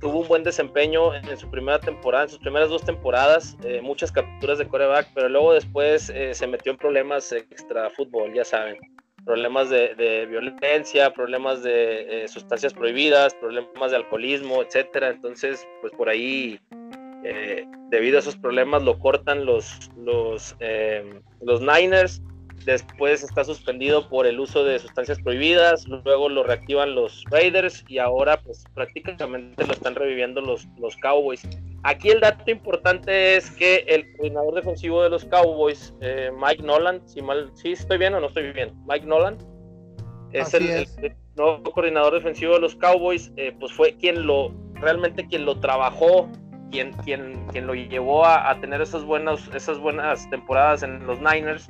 [0.00, 4.12] tuvo un buen desempeño en su primera temporada, en sus primeras dos temporadas, eh, muchas
[4.12, 8.76] capturas de coreback, pero luego después eh, se metió en problemas extra fútbol, ya saben,
[9.24, 15.08] problemas de, violencia, problemas de sustancias prohibidas, problemas de alcoholismo, etcétera.
[15.08, 16.60] Entonces, pues por ahí,
[17.90, 20.56] debido a esos problemas, lo cortan los, los,
[21.40, 22.22] los Niners
[22.64, 27.98] después está suspendido por el uso de sustancias prohibidas, luego lo reactivan los Raiders y
[27.98, 31.42] ahora pues prácticamente lo están reviviendo los, los Cowboys.
[31.82, 37.06] Aquí el dato importante es que el coordinador defensivo de los Cowboys, eh, Mike Nolan,
[37.06, 39.36] si mal, sí estoy bien o no estoy bien, Mike Nolan,
[40.32, 40.86] es, el,
[41.36, 46.30] nuevo coordinador defensivo de los Cowboys, eh, pues fue quien lo, realmente quien lo trabajó,
[46.74, 51.68] quien, quien, quien lo llevó a, tener esas buenas, esas buenas temporadas en los Niners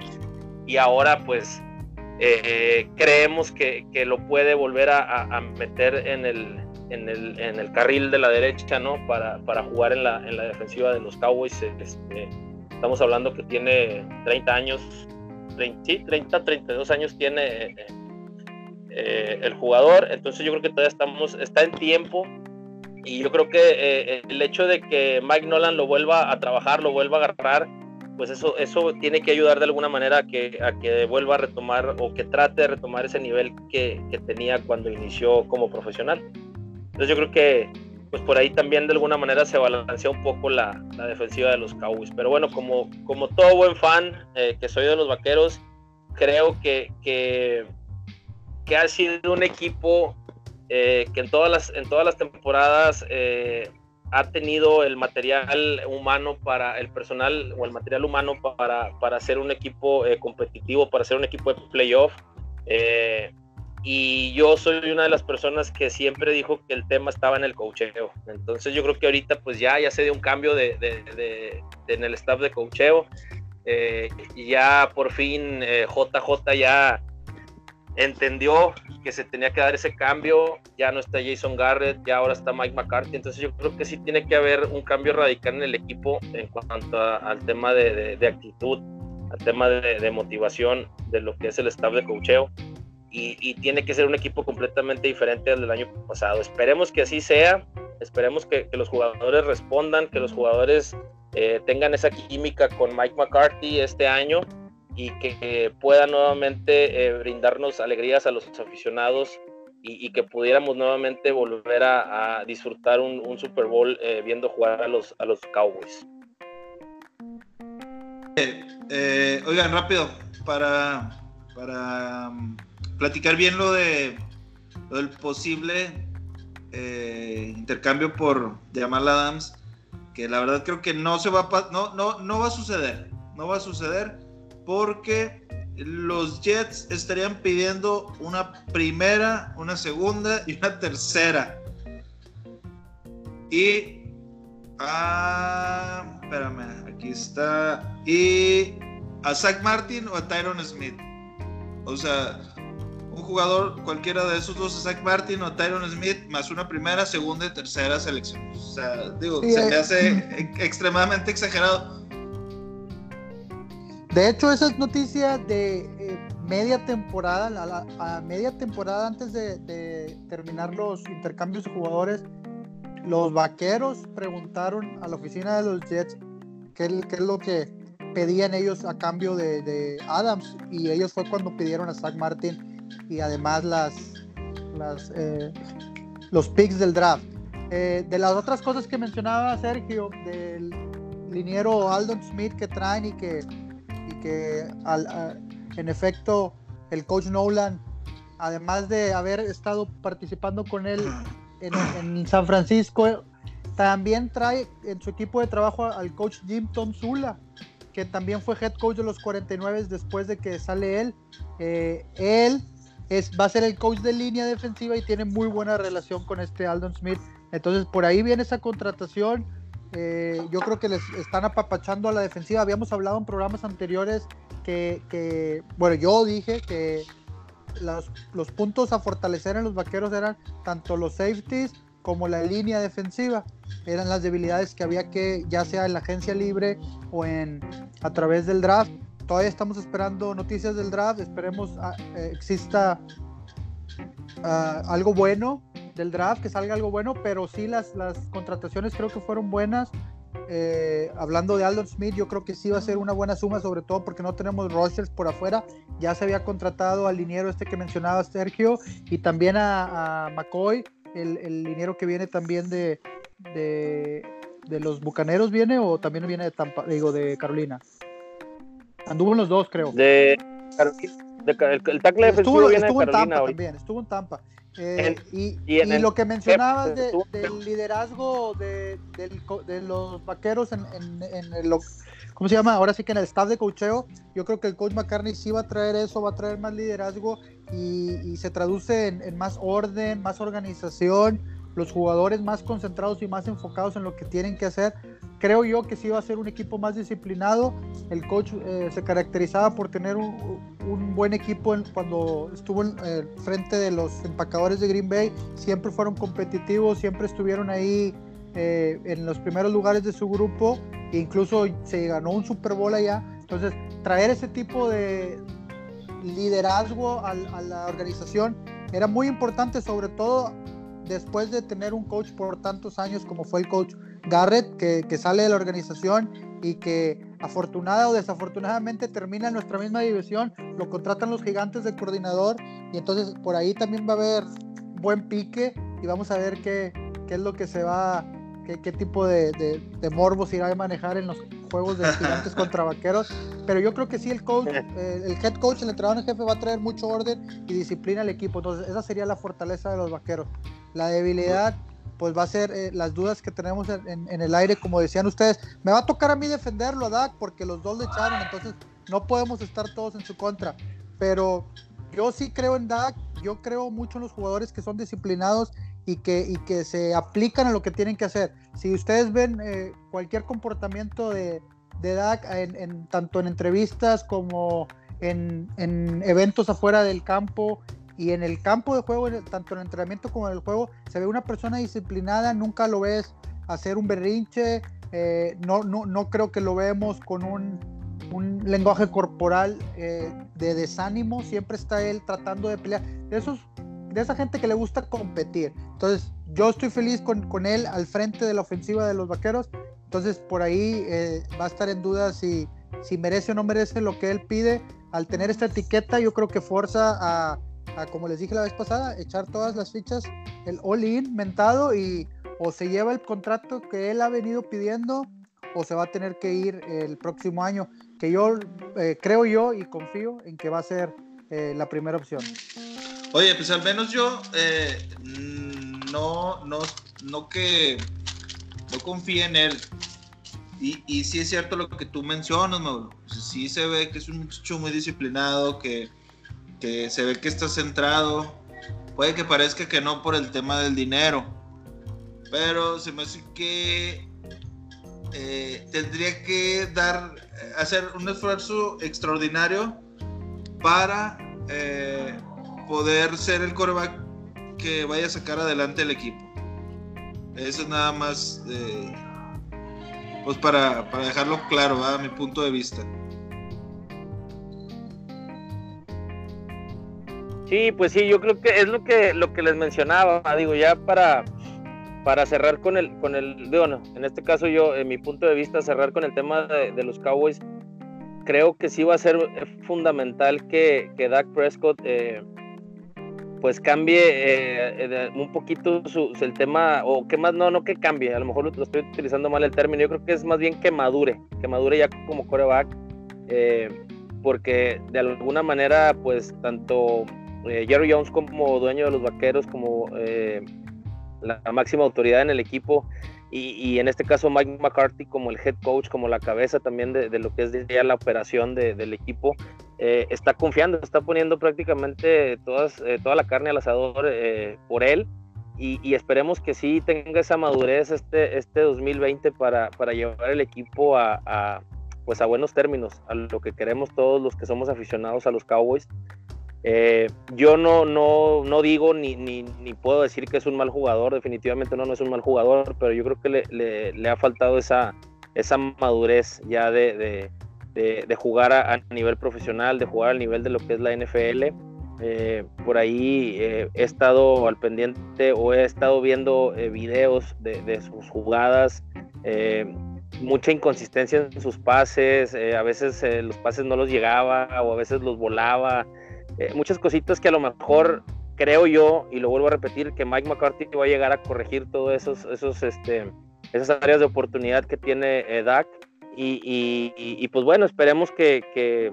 [0.67, 1.63] y ahora pues
[2.21, 8.11] eh, creemos que, lo puede volver a, meter en el, en el, en, el, carril
[8.11, 9.07] de la derecha, ¿no?
[9.07, 11.63] Para, para jugar en la, en la, defensiva de los Cowboys.
[11.63, 12.27] Este,
[12.71, 15.07] Estamos hablando que tiene 30 años,
[15.57, 17.77] 30, sí, 30, 32 años tiene
[18.89, 22.27] eh, el jugador, entonces yo creo que todavía estamos, está en tiempo
[23.05, 26.83] y yo creo que eh, el hecho de que Mike Nolan lo vuelva a trabajar,
[26.83, 27.69] lo vuelva a agarrar,
[28.17, 31.97] pues eso, eso tiene que ayudar de alguna manera a que, que vuelva a retomar
[31.99, 36.23] o que trate de retomar ese nivel que, que tenía cuando inició como profesional.
[36.93, 37.69] Entonces yo creo que
[38.11, 41.57] pues por ahí también de alguna manera se balancea un poco la, la defensiva de
[41.57, 42.13] los Cowboys.
[42.15, 45.61] Pero bueno, como, como todo buen fan eh, que soy de los Vaqueros,
[46.15, 47.67] creo que, que,
[48.67, 50.15] que ha sido un equipo
[50.69, 53.71] eh, que en todas las, en todas las temporadas eh,
[54.13, 59.39] ha tenido el material humano para el personal o el material humano para, para ser
[59.39, 62.13] un equipo competitivo, para ser un equipo de playoff.
[63.83, 67.45] y yo soy una de las personas que siempre dijo que el tema estaba en
[67.45, 68.13] el cocheo.
[68.27, 72.05] Entonces yo creo que ahorita pues ya, ya se dio un cambio de, de, en
[72.05, 73.07] el staff de cocheo.
[73.67, 77.03] Eh, y ya por fin JJ eh, ya
[77.97, 80.59] entendió que se tenía que dar ese cambio.
[80.77, 83.17] Ya no está Jason Garrett, ya ahora está Mike McCarthy.
[83.17, 86.47] Entonces yo creo que sí tiene que haber un cambio radical en el equipo en
[86.49, 88.81] cuanto al tema de, actitud,
[89.31, 92.51] al tema de, motivación de lo que es el staff de cocheo
[93.11, 96.41] y, tiene que ser un equipo completamente diferente al del año pasado.
[96.41, 97.65] Esperemos que así sea,
[98.01, 100.97] esperemos que, los jugadores respondan, que los jugadores
[101.35, 104.41] eh, tengan esa química con Mike McCarthy este año
[104.97, 109.41] y que, puedan nuevamente eh, brindarnos alegrías a los aficionados
[109.87, 115.15] y, que pudiéramos nuevamente volver a, disfrutar un, Super Bowl eh, viendo jugar a los,
[115.19, 116.07] a los Cowboys.
[119.47, 120.09] oigan, rápido,
[120.47, 121.11] para,
[121.55, 122.31] para
[122.99, 124.17] platicar bien lo de
[124.91, 126.07] lo del posible
[126.73, 129.55] eh, intercambio por Jamal Adams,
[130.13, 133.11] que la verdad creo que no se va a no, no, no va a suceder,
[133.37, 134.19] no va a suceder
[134.65, 135.45] porque
[135.77, 141.59] los Jets estarían pidiendo una primera, una segunda y una tercera.
[143.51, 144.03] Y
[144.79, 147.97] ah, espérame, aquí está.
[148.07, 148.75] Y
[149.25, 150.97] a Zach Martin o a Tyron Smith.
[151.87, 152.41] O sea,
[153.11, 157.47] un jugador, cualquiera de esos dos, Zach Martin o Tyron Smith, más una primera, segunda
[157.47, 158.51] y tercera selección.
[158.53, 160.55] O sea, digo, se me eh, hace mm.
[160.61, 162.04] extremadamente exagerado.
[164.15, 170.73] De hecho, esa es noticia de eh, media temporada, a, media temporada antes de, terminar
[170.73, 172.23] los intercambios de jugadores,
[173.05, 176.17] los vaqueros preguntaron a la oficina de los Jets
[176.75, 177.69] qué, es lo que
[178.15, 183.19] pedían ellos a cambio de, Adams y ellos fue cuando pidieron a Zach Martin y
[183.19, 183.65] además
[185.17, 185.53] eh,
[186.31, 187.25] los picks del draft.
[187.73, 190.71] Eh, de las otras cosas que mencionaba Sergio, del
[191.33, 193.41] liniero Aldon Smith que traen y que,
[194.25, 194.67] que
[195.77, 196.55] en efecto
[196.91, 197.79] el coach Nolan,
[198.39, 201.03] además de haber estado participando con él
[201.61, 203.23] en, San Francisco,
[203.77, 207.39] también trae en su equipo de trabajo al coach Jim Tom Zula,
[207.93, 211.15] que también fue head coach de los 49 después de que sale él.
[211.59, 212.63] Eh, él
[213.11, 216.41] es, va a ser el coach de línea defensiva y tiene muy buena relación con
[216.41, 217.21] este Aldon Smith.
[217.53, 219.45] Entonces, por ahí viene esa contratación.
[219.95, 222.61] Eh, yo creo que les están apapachando a la defensiva.
[222.61, 224.27] Habíamos hablado en programas anteriores
[224.65, 227.05] que, bueno, yo dije que
[227.81, 232.81] los, los, puntos a fortalecer en los vaqueros eran tanto los safeties como la línea
[232.81, 233.45] defensiva.
[233.87, 236.79] Eran las debilidades que había que, ya sea en la agencia libre
[237.11, 237.61] o en,
[238.03, 238.91] a través del draft,
[239.27, 243.01] todavía estamos esperando noticias del draft, esperemos ah, eh, exista
[244.43, 245.63] ah, algo bueno
[245.95, 249.91] del draft, que salga algo bueno, pero sí las, las contrataciones creo que fueron buenas.
[250.49, 253.61] Eh, hablando de Aldon Smith, yo creo que sí va a ser una buena suma,
[253.61, 255.65] sobre todo porque no tenemos rushers por afuera.
[256.01, 261.39] Ya se había contratado al liniero este que mencionaba Sergio y también a, McCoy, el,
[261.39, 263.01] el, liniero que viene también de,
[263.55, 264.27] de,
[264.69, 267.79] de, los Bucaneros, ¿viene o también viene de Tampa, digo, de Carolina?
[269.07, 269.93] Anduvo en los dos, creo.
[269.93, 274.41] De, el, tackle defensivo viene de Carolina en Tampa estuvo en Tampa.
[274.77, 281.23] Eh, y, y, lo que mencionabas de, del liderazgo de, de, los vaqueros en, en,
[281.23, 281.73] en, el,
[282.35, 282.75] ¿cómo se llama?
[282.75, 285.53] Ahora sí que en el staff de cocheo, yo creo que el coach McCartney sí
[285.53, 287.39] va a traer eso, va a traer más liderazgo
[287.73, 291.41] y, y se traduce en, más orden, más organización,
[291.77, 294.95] los jugadores más concentrados y más enfocados en lo que tienen que hacer
[295.45, 297.75] creo yo que sí iba a ser un equipo más disciplinado.
[298.09, 303.77] El coach eh, se caracterizaba por tener un, buen equipo cuando estuvo en, eh, frente
[303.77, 305.31] de los empacadores de Green Bay.
[305.55, 308.15] Siempre fueron competitivos, siempre estuvieron ahí
[308.55, 310.79] eh, en los primeros lugares de su grupo
[311.13, 313.23] incluso se ganó un Super Bowl allá.
[313.41, 315.39] Entonces, traer ese tipo de
[316.23, 318.57] liderazgo a, a la organización
[318.95, 320.55] era muy importante, sobre todo
[321.07, 323.95] después de tener un coach por tantos años como fue el coach
[324.29, 326.31] Garrett, que, que sale de la organización
[326.63, 331.95] y que afortunada o desafortunadamente termina en nuestra misma división, lo contratan los gigantes de
[331.95, 332.57] coordinador
[332.93, 334.45] y entonces por ahí también va a haber
[335.01, 336.93] buen pique y vamos a ver qué,
[337.27, 338.25] qué es lo que se va,
[338.65, 341.37] qué, qué tipo de, de, de, morbos irá a manejar en los
[341.71, 343.33] juegos de gigantes contra vaqueros.
[343.67, 346.43] Pero yo creo que sí, el coach, eh, el head coach, el entrenador en jefe
[346.43, 348.59] va a traer mucho orden y disciplina al equipo.
[348.59, 350.47] Entonces, esa sería la fortaleza de los vaqueros.
[350.93, 351.75] La debilidad,
[352.19, 355.01] pues va a ser eh, las dudas que tenemos en, en, en, el aire, como
[355.01, 355.59] decían ustedes.
[355.83, 358.75] Me va a tocar a mí defenderlo a Dak porque los dos le echaron, entonces
[359.09, 360.77] no podemos estar todos en su contra.
[361.19, 361.67] Pero
[362.13, 365.73] yo sí creo en Dak, yo creo mucho en los jugadores que son disciplinados
[366.07, 368.55] y que, y que se aplican a lo que tienen que hacer.
[368.75, 371.63] Si ustedes ven eh, cualquier comportamiento de,
[372.01, 374.87] de Dak, en, en, tanto en entrevistas como
[375.21, 377.81] en, en, eventos afuera del campo
[378.17, 381.21] y en el campo de juego, tanto en el entrenamiento como en el juego, se
[381.21, 383.35] ve una persona disciplinada, nunca lo ves
[383.67, 387.79] hacer un berrinche, eh, no, no, no creo que lo vemos con un,
[388.33, 393.03] un lenguaje corporal eh, de desánimo, siempre está él tratando de pelear.
[393.29, 393.61] De, esos,
[394.13, 395.73] de esa gente que le gusta competir.
[395.93, 399.69] Entonces, yo estoy feliz con, con él al frente de la ofensiva de los vaqueros.
[400.05, 402.69] Entonces, por ahí eh, va a estar en duda si,
[403.03, 404.83] si merece o no merece lo que él pide.
[405.13, 407.59] Al tener esta etiqueta, yo creo que forza a,
[407.97, 410.25] a, como les dije la vez pasada, echar todas las fichas,
[410.67, 412.29] el all-in mentado y
[412.59, 415.27] o se lleva el contrato que él ha venido pidiendo
[415.75, 417.89] o se va a tener que ir el próximo año,
[418.19, 418.59] que yo
[418.97, 421.15] eh, creo yo y confío en que va a ser
[421.51, 422.43] eh, la primera opción.
[423.33, 424.97] Oye, pues al menos yo eh,
[426.13, 426.79] no, no,
[427.25, 427.99] no que
[428.93, 429.77] no confíe en él.
[430.81, 433.11] Y, y sí es cierto lo que tú mencionas, Mauro.
[433.27, 436.09] Sí se ve que es un muchacho muy disciplinado, que,
[436.81, 438.55] que se ve que está centrado.
[439.17, 441.45] Puede que parezca que no por el tema del dinero,
[442.51, 444.29] pero se me hace que
[445.33, 447.35] eh, tendría que dar,
[447.79, 449.97] hacer un esfuerzo extraordinario
[450.81, 452.37] para eh,
[452.87, 454.21] poder ser el coreback
[454.79, 456.39] que vaya a sacar adelante el equipo.
[457.57, 459.15] Eso es nada más, eh,
[460.45, 463.03] pues para, para, dejarlo claro, a mi punto de vista.
[467.75, 470.95] Sí, pues sí, yo creo que es lo que lo que les mencionaba, digo, ya
[470.95, 471.45] para
[472.23, 475.57] para cerrar con el, con el, bueno, en este caso yo, en mi punto de
[475.57, 477.59] vista, cerrar con el tema de, los Cowboys,
[478.45, 479.37] creo que sí va a ser
[479.89, 482.45] fundamental que, que Dak Prescott eh,
[483.61, 488.33] pues cambie eh, un poquito su, el tema, o que más, no, no que cambie,
[488.33, 490.79] a lo mejor lo, estoy utilizando mal el término, yo creo que es más bien
[490.79, 492.87] que madure, que madure ya como coreback,
[493.49, 493.89] eh,
[494.45, 497.27] porque de alguna manera, pues tanto
[497.65, 500.09] Jerry Jones como dueño de los vaqueros, como
[501.41, 503.07] la máxima autoridad en el equipo
[503.57, 507.39] y, en este caso Mike McCarthy como el head coach, como la cabeza también de,
[507.39, 509.55] lo que es ya la operación de, del equipo,
[509.99, 515.05] eh, está confiando, está poniendo prácticamente todas, eh, toda la carne al asador eh, por
[515.05, 515.29] él
[515.79, 521.17] y, esperemos que sí tenga esa madurez este, este 2020 para, para llevar el equipo
[521.17, 521.81] a,
[522.25, 525.65] pues a buenos términos, a lo que queremos todos los que somos aficionados a los
[525.65, 526.09] Cowboys.
[526.87, 530.91] Eh, yo no, no, no digo ni, ni, ni, puedo decir que es un mal
[530.91, 534.37] jugador, definitivamente no, no es un mal jugador, pero yo creo que le, le, ha
[534.37, 535.15] faltado esa,
[535.55, 537.51] esa madurez ya de,
[537.95, 541.73] de, jugar a, nivel profesional, de jugar al nivel de lo que es la NFL.
[542.21, 548.01] Eh, por ahí eh, he estado al pendiente o he estado viendo eh, videos de,
[548.03, 549.03] sus jugadas,
[550.41, 555.23] mucha inconsistencia en sus pases, a veces los pases no los llegaba o a veces
[555.23, 556.07] los volaba.
[556.59, 558.23] Eh, muchas cositas que a lo mejor
[558.57, 561.91] creo yo, y lo vuelvo a repetir, que Mike McCarthy va a llegar a corregir
[561.91, 563.31] todas esos, esos, este,
[563.73, 565.87] esas áreas de oportunidad que tiene eh, Dak.
[566.37, 569.13] Y, y, pues bueno, esperemos que, que,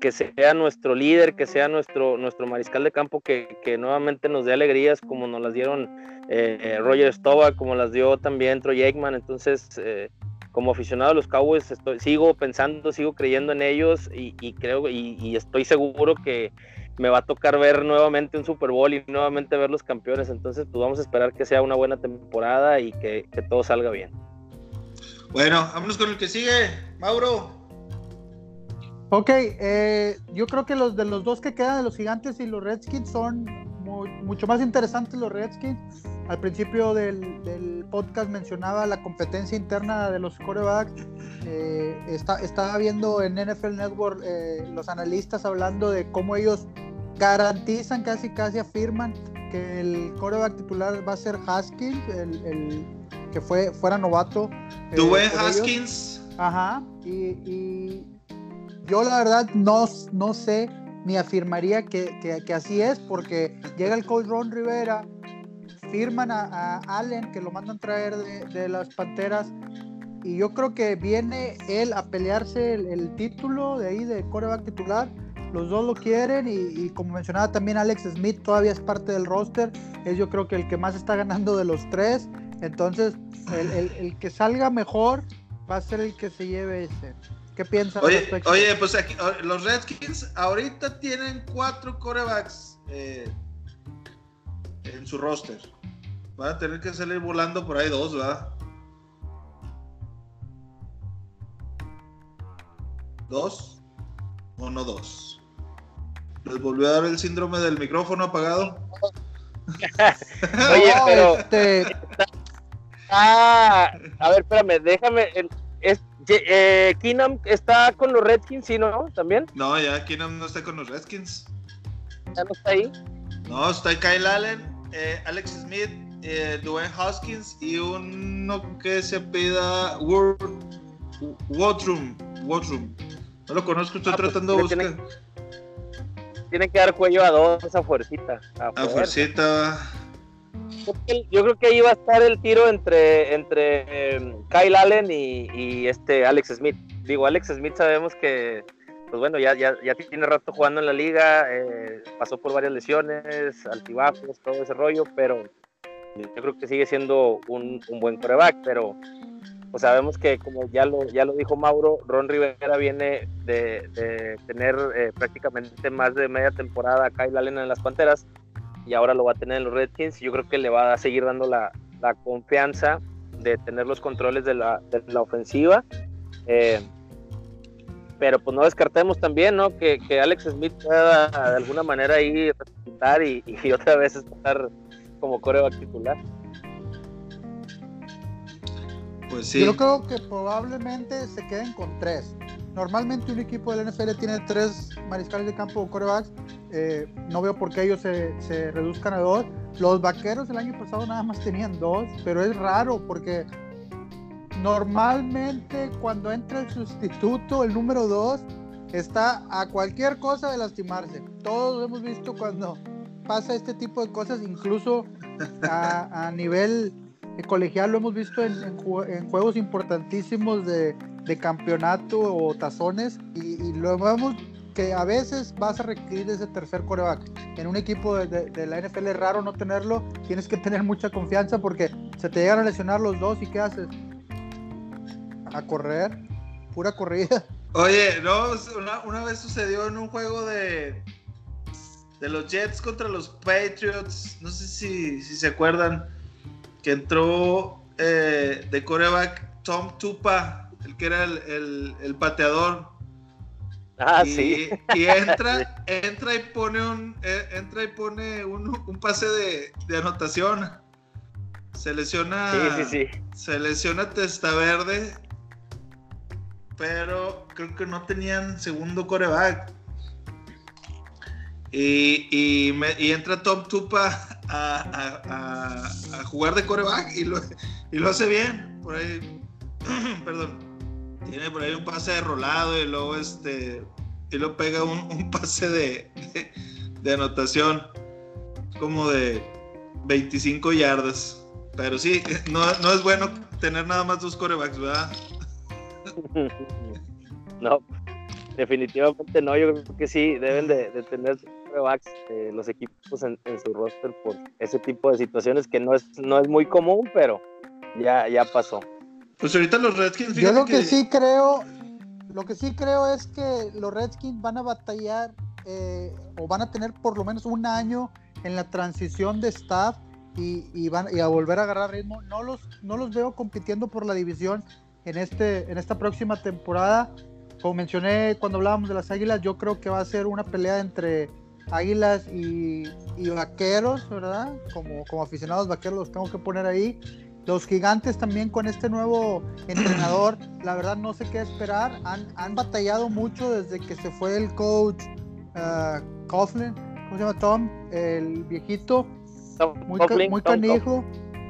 [0.00, 4.44] que, sea nuestro líder, que sea nuestro, nuestro mariscal de campo, que, que nuevamente nos
[4.44, 5.88] dé alegrías como nos las dieron
[6.28, 9.14] eh, Roger Stova, como las dio también Troy Aikman.
[9.14, 10.08] Entonces, eh,
[10.52, 14.88] como aficionado a los Cowboys estoy, sigo pensando, sigo creyendo en ellos y, y creo
[14.88, 16.52] y, y, estoy seguro que
[16.98, 20.28] me va a tocar ver nuevamente un Super Bowl y nuevamente ver los campeones.
[20.28, 23.90] Entonces, pues vamos a esperar que sea una buena temporada y que, que todo salga
[23.90, 24.12] bien.
[25.30, 27.50] Bueno, vámonos con el que sigue, Mauro.
[29.08, 32.46] Ok, eh, yo creo que los de los dos que quedan de los gigantes y
[32.46, 33.46] los Redskins son
[33.84, 35.78] mucho más interesantes los Redskins.
[36.28, 40.92] Al principio del, podcast mencionaba la competencia interna de los corebacks.
[41.44, 46.66] Eh, está, estaba viendo en NFL Network eh, los analistas hablando de cómo ellos
[47.18, 49.12] garantizan, casi casi afirman
[49.50, 52.86] que el coreback titular va a ser Haskins, el,
[53.32, 54.48] que fue, fuera novato.
[54.90, 56.22] Eh, Dwayne Haskins.
[56.38, 58.02] Ajá, y,
[58.86, 60.68] yo la verdad no, no sé
[61.04, 65.06] ni afirmaría que, que, así es, porque llega el coach Ron Rivera,
[65.90, 69.52] firman a, Allen, que lo mandan traer de, las Panteras,
[70.22, 75.08] y yo creo que viene él a pelearse el, título de ahí de coreback titular.
[75.52, 79.70] Los dos lo quieren y, como mencionaba también Alex Smith todavía es parte del roster.
[80.06, 82.28] Es yo creo que el que más está ganando de los tres.
[82.62, 83.14] Entonces
[83.52, 85.24] el, el, el que salga mejor
[85.70, 87.14] va a ser el que se lleve ese.
[87.56, 88.02] ¿Qué piensas?
[88.02, 93.30] Oye, oye, pues aquí, los Redskins ahorita tienen cuatro corebacks eh,
[94.84, 95.60] en su roster.
[96.36, 98.48] Van a tener que salir volando por ahí dos, ¿verdad?
[103.28, 103.82] ¿Dos?
[104.58, 105.40] ¿O no dos?
[106.44, 108.78] ¿Les volvió a dar el síndrome del micrófono apagado?
[110.72, 111.38] Oye, pero.
[111.38, 111.96] Este...
[113.14, 115.28] Ah, a ver, espérame, déjame.
[116.32, 119.06] Es, eh, Keenum está con los Redskins, ¿sí, no?
[119.14, 119.46] ¿También?
[119.54, 121.46] No, ya Keenum no está con los Redskins.
[122.34, 122.90] ¿Ya no está ahí?
[123.48, 124.60] No, está Kyle Allen,
[124.92, 125.90] eh, Alex Smith,
[126.22, 130.60] eh, Dwayne Hoskins y uno que se pida Wotrum.
[132.44, 132.94] Wotrum.
[133.48, 134.96] No lo conozco, estoy ah, pues, tratando de buscar.
[136.48, 138.40] Tiene, que dar cuello a dos a fuercita.
[138.58, 139.78] A, a fuercita
[141.30, 145.86] yo creo que ahí va a estar el tiro entre, entre em, Kyle Allen y,
[145.86, 146.76] este Alex Smith.
[147.04, 148.64] Digo, Alex Smith sabemos que,
[149.08, 152.72] pues bueno, ya, ya, ya tiene rato jugando en la liga, eh, pasó por varias
[152.72, 155.44] lesiones, altibajos, todo ese rollo, pero
[156.16, 158.94] yo creo que sigue siendo un, buen coreback, pero
[159.70, 164.76] pues sabemos que como ya lo, ya lo dijo Mauro, Ron Rivera viene de, tener
[164.94, 168.26] eh, prácticamente más de media temporada a Kyle Allen en las Panteras
[168.86, 170.20] y ahora lo va a tener en los Redskins.
[170.20, 173.00] Y yo creo que le va a seguir dando la, la confianza
[173.38, 175.84] de tener los controles de la, de la ofensiva.
[176.46, 176.80] Eh,
[178.18, 179.76] pero pues no descartemos también, ¿no?
[179.76, 184.68] Que, que, Alex Smith pueda de alguna manera ahí representar y, y otra vez estar
[185.18, 186.16] como coreback titular.
[189.28, 189.64] Pues sí.
[189.64, 192.36] Yo creo que probablemente se queden con tres.
[192.74, 196.32] Normalmente un equipo del NFL tiene tres mariscales de campo o corebacks.
[196.70, 199.44] Eh, no veo por qué ellos se, reduzcan a dos.
[199.78, 203.44] Los vaqueros el año pasado nada más tenían dos, pero es raro porque
[204.62, 208.40] normalmente cuando entra el sustituto, el número dos,
[208.92, 211.22] está a cualquier cosa de lastimarse.
[211.42, 212.78] Todos hemos visto cuando
[213.26, 215.04] pasa este tipo de cosas, incluso
[215.62, 216.92] a, a nivel
[217.46, 220.94] colegial lo hemos visto en, en juegos importantísimos de,
[221.24, 224.36] de campeonato o tazones y, lo vemos
[224.74, 227.20] que a veces vas a requerir ese tercer coreback.
[227.58, 231.58] En un equipo de, la NFL es raro no tenerlo, tienes que tener mucha confianza
[231.58, 233.88] porque se te llegan a lesionar los dos y ¿qué haces?
[235.52, 236.16] A correr,
[236.74, 237.44] pura corrida.
[237.74, 238.46] Oye, no,
[239.04, 241.02] una, vez sucedió en un juego de,
[242.20, 246.06] de los Jets contra los Patriots, no sé si, se acuerdan,
[246.82, 252.88] que entró eh, de coreback Tom Tupa el que era el, pateador.
[253.98, 254.70] Ah, sí.
[254.94, 259.26] Y entra, entra y pone un, eh, entra y pone un, pase
[259.88, 260.70] de, anotación.
[261.74, 262.52] Se lesiona.
[262.52, 265.14] Sí, sí, Se lesiona Testa Verde.
[266.76, 269.72] Pero creo que no tenían segundo coreback.
[271.70, 275.88] Y, y, entra Tom Tupa a,
[276.24, 277.40] jugar de coreback y lo,
[277.92, 278.80] y lo hace bien.
[278.82, 279.40] Por ahí.
[280.24, 280.71] Perdón
[281.30, 283.82] tiene por ahí un pase de rolado y luego este
[284.32, 286.10] y lo pega un, pase de,
[287.02, 287.82] de, anotación
[288.78, 289.42] como de
[290.06, 291.46] 25 yardas.
[291.76, 295.12] Pero sí, no, es bueno tener nada más dos corebacks, ¿verdad?
[297.60, 297.78] No,
[298.56, 299.56] definitivamente no.
[299.56, 301.36] Yo creo que sí, deben de, tener
[301.68, 306.18] corebacks eh, los equipos en, su roster por ese tipo de situaciones que no es,
[306.18, 307.40] no es muy común, pero
[308.00, 308.80] ya, ya pasó.
[309.42, 310.36] Pues ahorita los Redskins.
[310.36, 311.64] Yo lo que, sí creo,
[312.32, 315.34] lo que sí creo es que los Redskins van a batallar
[315.64, 318.08] eh, o van a tener por lo menos un año
[318.44, 319.96] en la transición de staff
[320.36, 322.22] y, van a volver a agarrar ritmo.
[322.22, 324.62] No los, no los veo compitiendo por la división
[325.04, 327.10] en, este, en esta próxima temporada.
[327.60, 330.78] Como mencioné cuando hablábamos de las Águilas, yo creo que va a ser una pelea
[330.78, 331.28] entre
[331.72, 332.84] Águilas y,
[333.28, 334.52] Vaqueros, ¿verdad?
[334.72, 337.00] Como, como aficionados vaqueros los tengo que poner ahí.
[337.46, 342.00] Los gigantes también con este nuevo entrenador, la verdad no sé qué esperar.
[342.04, 345.02] Han, batallado mucho desde que se fue el coach
[345.56, 347.68] uh, Coughlin, ¿cómo se llama Tom?
[347.90, 349.06] El viejito.
[349.86, 351.04] Muy, muy canijo.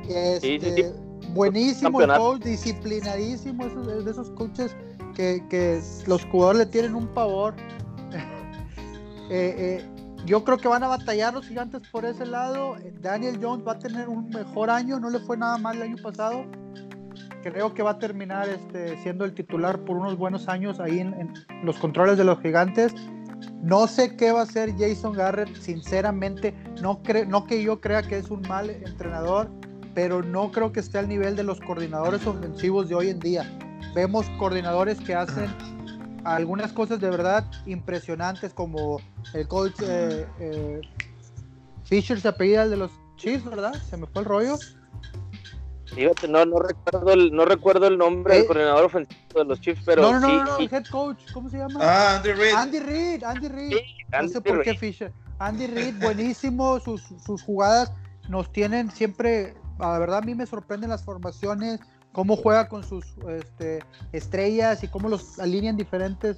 [0.08, 0.92] Este,
[1.32, 4.76] buenísimo el coach, disciplinadísimo, esos, de esos coaches
[5.14, 7.54] que, que, los jugadores le tienen un pavor.
[9.30, 9.91] Eh, eh,
[10.24, 12.76] yo creo que van a batallar los gigantes por ese lado.
[13.00, 15.96] Daniel Jones va a tener un mejor año, no le fue nada mal el año
[16.02, 16.44] pasado.
[17.42, 21.34] Creo que va a terminar este, siendo el titular por unos buenos años ahí en,
[21.64, 22.94] los controles de los gigantes.
[23.62, 26.54] No sé qué va a hacer Jason Garrett, sinceramente.
[26.80, 29.50] No, no que yo crea que es un mal entrenador,
[29.94, 33.58] pero no creo que esté al nivel de los coordinadores ofensivos de hoy en día.
[33.94, 35.50] Vemos coordinadores que hacen
[36.24, 39.00] algunas cosas de verdad impresionantes, como
[39.34, 40.80] el coach eh, eh,
[41.84, 43.74] Fisher se apellida el de los Chiefs, ¿verdad?
[43.88, 44.58] Se me fue el rollo.
[45.86, 49.60] Fíjate, no, no recuerdo el, no recuerdo el nombre del eh, coordinador ofensivo de los
[49.60, 50.02] Chiefs, pero.
[50.02, 51.80] No, no, no, no, el head coach, ¿cómo se llama?
[51.82, 52.54] Ah, Andy Reid.
[52.54, 53.76] Andy Reid, Andy Reid.
[54.10, 55.12] no sé por qué Fisher.
[55.38, 57.92] Andy Reid, buenísimo, sus, sus jugadas
[58.28, 61.80] nos tienen siempre la verdad a mí me sorprenden las formaciones,
[62.12, 63.80] cómo juega con sus este,
[64.12, 66.36] estrellas y cómo los alinean diferentes,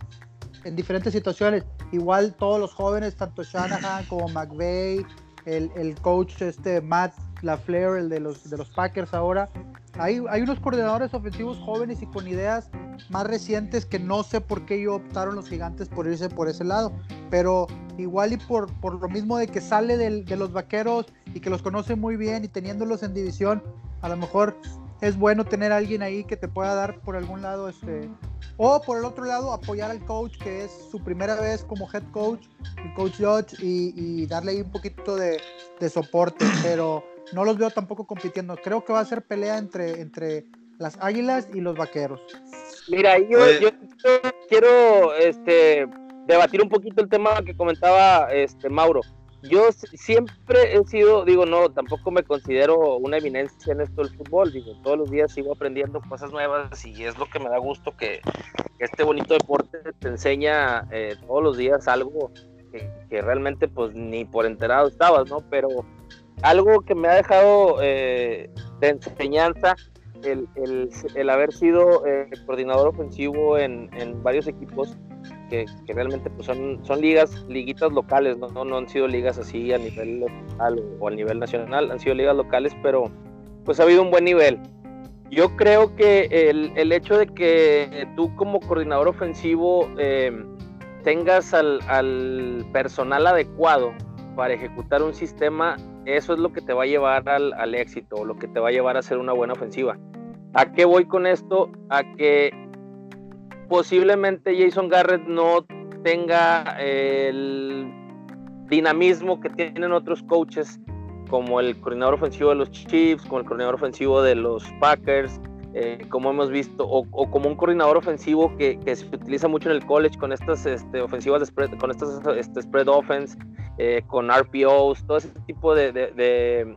[0.65, 1.65] en diferentes situaciones.
[1.93, 5.05] Igual todos los jóvenes, tanto Shanahan como McVeigh,
[5.47, 9.51] el, el coach este Matt LaFleur, el de los, de los Packers ahora.
[9.99, 12.71] Hay, hay unos coordinadores ofensivos jóvenes y con ideas
[13.11, 16.65] más recientes que no sé por qué yo optaron los gigantes por irse por ese
[16.65, 16.93] lado.
[17.31, 17.67] Pero
[17.99, 21.63] igual y por, por lo mismo de que sale de los vaqueros y que los
[21.63, 23.63] conoce muy bien y teniéndolos en división,
[24.01, 24.57] a lo mejor
[25.01, 28.09] es bueno tener a alguien ahí que te pueda dar por algún lado este
[28.57, 32.05] o por el otro lado apoyar al coach que es su primera vez como head
[32.13, 32.47] coach
[32.85, 35.41] el coach Judge y, darle ahí un poquito de,
[35.81, 38.57] de, soporte pero no los veo tampoco compitiendo.
[38.57, 40.47] Creo que va a ser pelea entre entre
[40.79, 42.21] las águilas y los vaqueros.
[42.89, 43.71] Mira yo, yo
[44.49, 45.87] quiero este
[46.27, 49.01] debatir un poquito el tema que comentaba este Mauro.
[49.49, 54.51] Yo siempre he sido, digo, no, tampoco me considero una eminencia en esto del fútbol,
[54.53, 57.95] digo, todos los días sigo aprendiendo cosas nuevas y es lo que me da gusto
[57.97, 58.21] que,
[58.79, 62.31] este bonito deporte te enseña eh, todos los días algo
[63.09, 65.39] que, realmente pues ni por enterado estabas, ¿no?
[65.49, 65.69] Pero
[66.43, 69.77] algo que me ha dejado eh, de enseñanza
[70.25, 70.49] el,
[71.15, 74.97] el, haber sido eh, coordinador ofensivo en, en varios equipos
[75.49, 78.65] que, realmente pues son, son ligas, liguitas locales, ¿no?
[78.65, 78.77] ¿no?
[78.77, 82.77] han sido ligas así a nivel local o, a nivel nacional, han sido ligas locales,
[82.83, 83.11] pero
[83.65, 84.61] pues ha habido un buen nivel.
[85.31, 90.45] Yo creo que el, el hecho de que tú como coordinador ofensivo eh,
[91.03, 93.93] tengas al, al, personal adecuado
[94.37, 98.25] para ejecutar un sistema, eso es lo que te va a llevar al, al éxito,
[98.25, 99.97] lo que te va a llevar a ser una buena ofensiva.
[100.53, 101.71] ¿A qué voy con esto?
[101.89, 102.53] A que
[103.69, 105.65] posiblemente Jason Garrett no
[106.03, 107.91] tenga el
[108.69, 110.81] dinamismo que tienen otros coaches,
[111.29, 115.41] como el coordinador ofensivo de los Chiefs, como el coordinador ofensivo de los Packers,
[115.77, 119.85] eh, como hemos visto, o, como un coordinador ofensivo que, se utiliza mucho en el
[119.85, 123.37] college con estas este, ofensivas de spread, con estas este, spread offense,
[123.79, 126.75] eh, con RPOs, todo ese tipo de,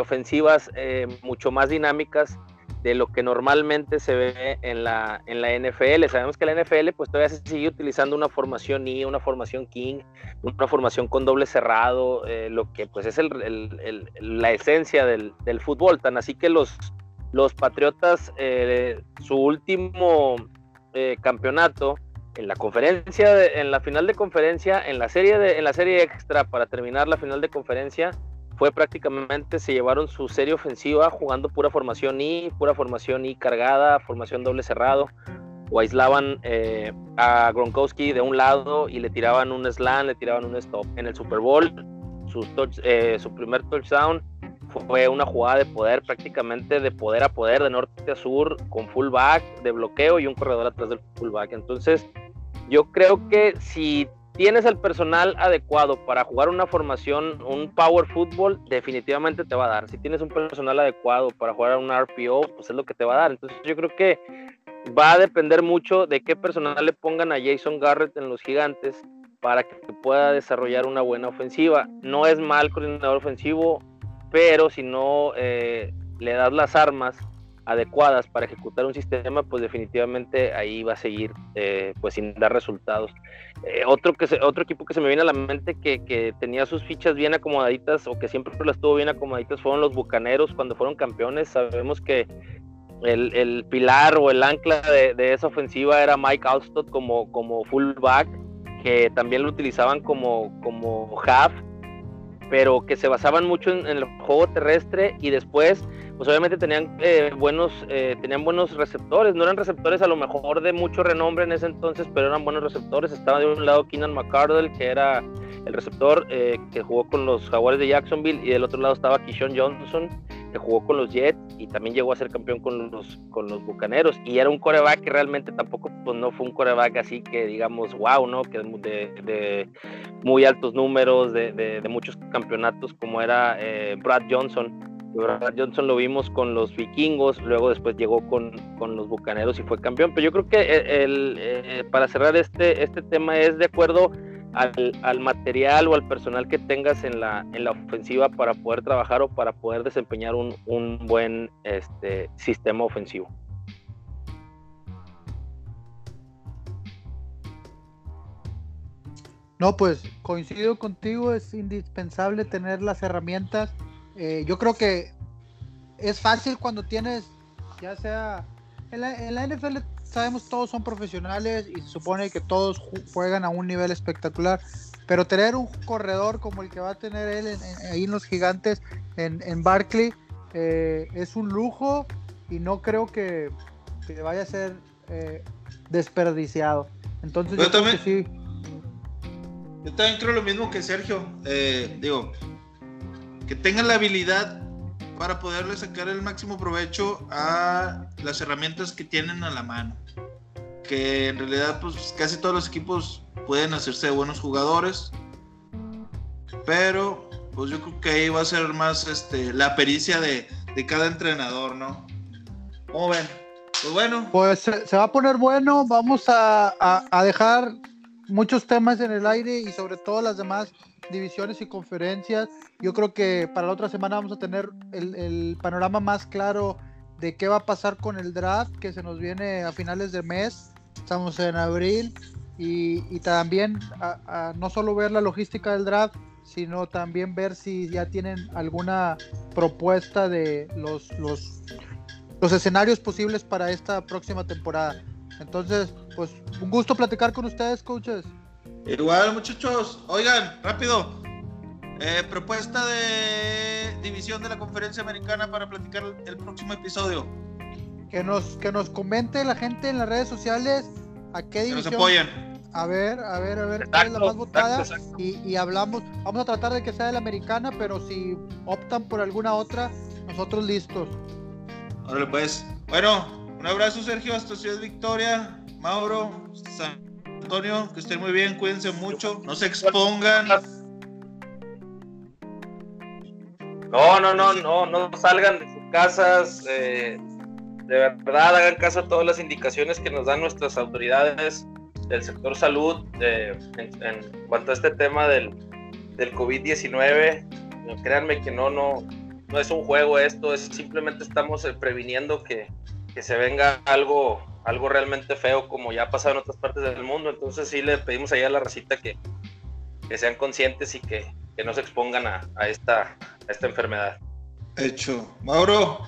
[0.00, 2.38] ofensivas eh, mucho más dinámicas
[2.82, 6.04] de lo que normalmente se ve en la, en la NFL.
[6.08, 10.00] Sabemos que la NFL pues todavía se sigue utilizando una formación I, una formación King,
[10.42, 16.00] una formación con doble cerrado, eh, lo que pues es el, la esencia del, fútbol.
[16.00, 16.78] Tan así que los,
[17.32, 20.36] los Patriotas, eh, su último
[20.94, 21.96] eh, campeonato
[22.36, 26.02] en la conferencia, en la final de conferencia, en la serie de, en la serie
[26.02, 28.12] extra para terminar la final de conferencia,
[28.58, 34.00] fue prácticamente, se llevaron su serie ofensiva jugando pura formación I, pura formación I cargada,
[34.00, 35.08] formación doble cerrado,
[35.70, 40.44] o aislaban eh, a Gronkowski de un lado y le tiraban un slam, le tiraban
[40.44, 40.86] un stop.
[40.96, 41.72] En el Super Bowl,
[42.26, 42.44] su,
[42.82, 44.22] eh, su primer touchdown
[44.70, 48.88] fue una jugada de poder, prácticamente de poder a poder, de norte a sur, con
[48.88, 51.52] fullback, de bloqueo y un corredor atrás del fullback.
[51.52, 52.08] Entonces,
[52.68, 54.08] yo creo que si
[54.38, 59.68] tienes el personal adecuado para jugar una formación, un power football, definitivamente te va a
[59.68, 59.88] dar.
[59.88, 63.14] Si tienes un personal adecuado para jugar un RPO, pues es lo que te va
[63.14, 63.32] a dar.
[63.32, 64.16] Entonces yo creo que
[64.96, 69.02] va a depender mucho de qué personal le pongan a Jason Garrett en los gigantes
[69.40, 69.74] para que
[70.04, 71.88] pueda desarrollar una buena ofensiva.
[72.02, 73.82] No es mal coordinador ofensivo,
[74.30, 77.18] pero si no eh, le das las armas
[77.68, 82.50] adecuadas para ejecutar un sistema, pues definitivamente ahí va a seguir eh, pues sin dar
[82.50, 83.12] resultados.
[83.62, 86.64] Eh, otro, que otro equipo que se me viene a la mente que, que, tenía
[86.64, 90.74] sus fichas bien acomodaditas o que siempre las tuvo bien acomodaditas fueron los Bucaneros cuando
[90.76, 91.48] fueron campeones.
[91.48, 92.26] Sabemos que
[93.02, 97.64] el, el pilar o el ancla de, de, esa ofensiva era Mike Alstott como, como
[97.64, 98.28] fullback,
[98.82, 101.52] que también lo utilizaban como, como half,
[102.48, 105.86] pero que se basaban mucho en, en el juego terrestre y después
[106.18, 109.36] pues obviamente tenían eh, buenos eh, tenían buenos receptores.
[109.36, 112.64] No eran receptores a lo mejor de mucho renombre en ese entonces pero eran buenos
[112.64, 113.12] receptores.
[113.12, 115.22] Estaba de un lado Keenan McCardle que era
[115.64, 119.24] el receptor eh, que jugó con los Jaguares de Jacksonville y del otro lado estaba
[119.24, 120.08] Kishon Johnson
[120.50, 123.64] que jugó con los Jets y también llegó a ser campeón con los con los
[123.64, 124.18] Bucaneros.
[124.24, 127.94] Y era un coreback que realmente tampoco pues no fue un coreback así que digamos
[127.96, 129.68] wow no que de, de
[130.24, 133.56] muy altos números de, de, muchos campeonatos como era
[134.02, 134.97] Brad Johnson
[135.56, 139.80] Johnson lo vimos con los vikingos, luego después llegó con, con los bucaneros y fue
[139.80, 140.12] campeón.
[140.14, 144.12] Pero yo creo que el, eh, para cerrar este, este tema es de acuerdo
[144.52, 148.82] al, al, material o al personal que tengas en la, en la ofensiva para poder
[148.82, 153.28] trabajar o para poder desempeñar un, un buen este, sistema ofensivo.
[159.58, 163.74] No, pues coincido contigo, es indispensable tener las herramientas
[164.18, 165.12] eh, yo creo que
[165.96, 167.24] es fácil cuando tienes,
[167.80, 168.44] ya sea,
[168.90, 173.68] en la, NFL sabemos todos son profesionales y se supone que todos juegan a un
[173.68, 174.60] nivel espectacular,
[175.06, 177.56] pero tener un corredor como el que va a tener él
[177.92, 178.82] ahí en los gigantes,
[179.16, 180.12] en, en Barkley,
[180.52, 182.04] eh, es un lujo
[182.50, 183.50] y no creo que,
[184.24, 184.74] vaya a ser
[185.10, 185.44] eh,
[185.90, 186.88] desperdiciado.
[187.22, 188.26] Entonces yo, también, sí.
[189.84, 191.24] Yo también creo lo mismo que Sergio.
[192.00, 192.32] digo,
[193.48, 194.60] que tengan la habilidad
[195.18, 199.96] para poderle sacar el máximo provecho a las herramientas que tienen a la mano.
[200.84, 205.10] Que en realidad pues casi todos los equipos pueden hacerse de buenos jugadores.
[206.66, 210.46] Pero pues yo creo que ahí va a ser más este, la pericia de,
[210.76, 212.06] de cada entrenador, ¿no?
[212.92, 213.26] ¿Cómo ven?
[213.82, 214.28] Pues bueno.
[214.30, 215.86] Pues se, va a poner bueno.
[215.86, 217.72] Vamos a, a, a dejar
[218.28, 220.70] muchos temas en el aire y sobre todo las demás
[221.10, 222.48] divisiones y conferencias.
[222.80, 226.78] Yo creo que para la otra semana vamos a tener el, panorama más claro
[227.20, 230.22] de qué va a pasar con el draft que se nos viene a finales de
[230.22, 230.72] mes.
[230.96, 232.14] Estamos en abril
[232.58, 233.78] y, también
[234.56, 239.16] no solo ver la logística del draft, sino también ver si ya tienen alguna
[239.54, 241.62] propuesta de los, los,
[242.40, 245.02] los escenarios posibles para esta próxima temporada.
[245.40, 246.30] Entonces, pues
[246.60, 248.24] un gusto platicar con ustedes, coaches.
[248.86, 250.02] Igual, muchachos.
[250.06, 251.18] Oigan, rápido.
[252.00, 257.26] Eh, propuesta de división de la conferencia americana para platicar el próximo episodio.
[258.10, 260.84] Que nos, que nos comente la gente en las redes sociales
[261.34, 261.92] a qué división.
[261.92, 262.48] nos apoyen.
[262.72, 264.84] A ver, a ver, a ver cuál es la más votada.
[265.16, 266.02] Y, y, hablamos.
[266.22, 269.90] Vamos a tratar de que sea de la americana, pero si optan por alguna otra,
[270.28, 271.08] nosotros listos.
[272.06, 272.64] Órale, pues.
[272.86, 273.26] Bueno,
[273.58, 275.58] un abrazo, Sergio, hasta Ciudad Victoria.
[275.80, 276.30] Mauro,
[277.48, 280.48] Antonio, que estén muy bien, cuídense mucho, no se expongan.
[283.90, 286.66] No, no, no, no, no salgan de sus casas.
[286.68, 287.16] Eh,
[287.86, 291.66] de verdad, hagan caso a todas las indicaciones que nos dan nuestras autoridades
[292.08, 295.48] del sector salud en, cuanto a este tema del,
[296.16, 297.46] del COVID-19.
[298.02, 299.02] Créanme que no, no,
[299.46, 302.68] no es un juego esto, es simplemente estamos eh, previniendo que,
[303.14, 307.02] que se venga algo algo realmente feo como ya ha pasado en otras partes del
[307.02, 307.30] mundo.
[307.30, 309.16] Entonces sí le pedimos ahí a la racita que,
[310.08, 313.16] que sean conscientes y que, que no se expongan a, a, esta,
[313.48, 314.18] a esta enfermedad.
[314.76, 315.26] Hecho.
[315.42, 316.06] Mauro.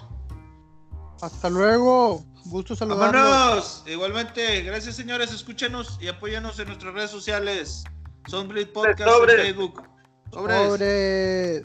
[1.22, 2.22] Hasta luego.
[2.44, 3.22] Gusto saludarlos.
[3.22, 3.84] Vámonos.
[3.86, 4.62] Igualmente.
[4.62, 5.32] Gracias, señores.
[5.32, 7.84] Escúchenos y apóyanos en nuestras redes sociales.
[8.28, 9.82] Soundblade Podcast en Facebook.
[10.32, 11.62] Sobres.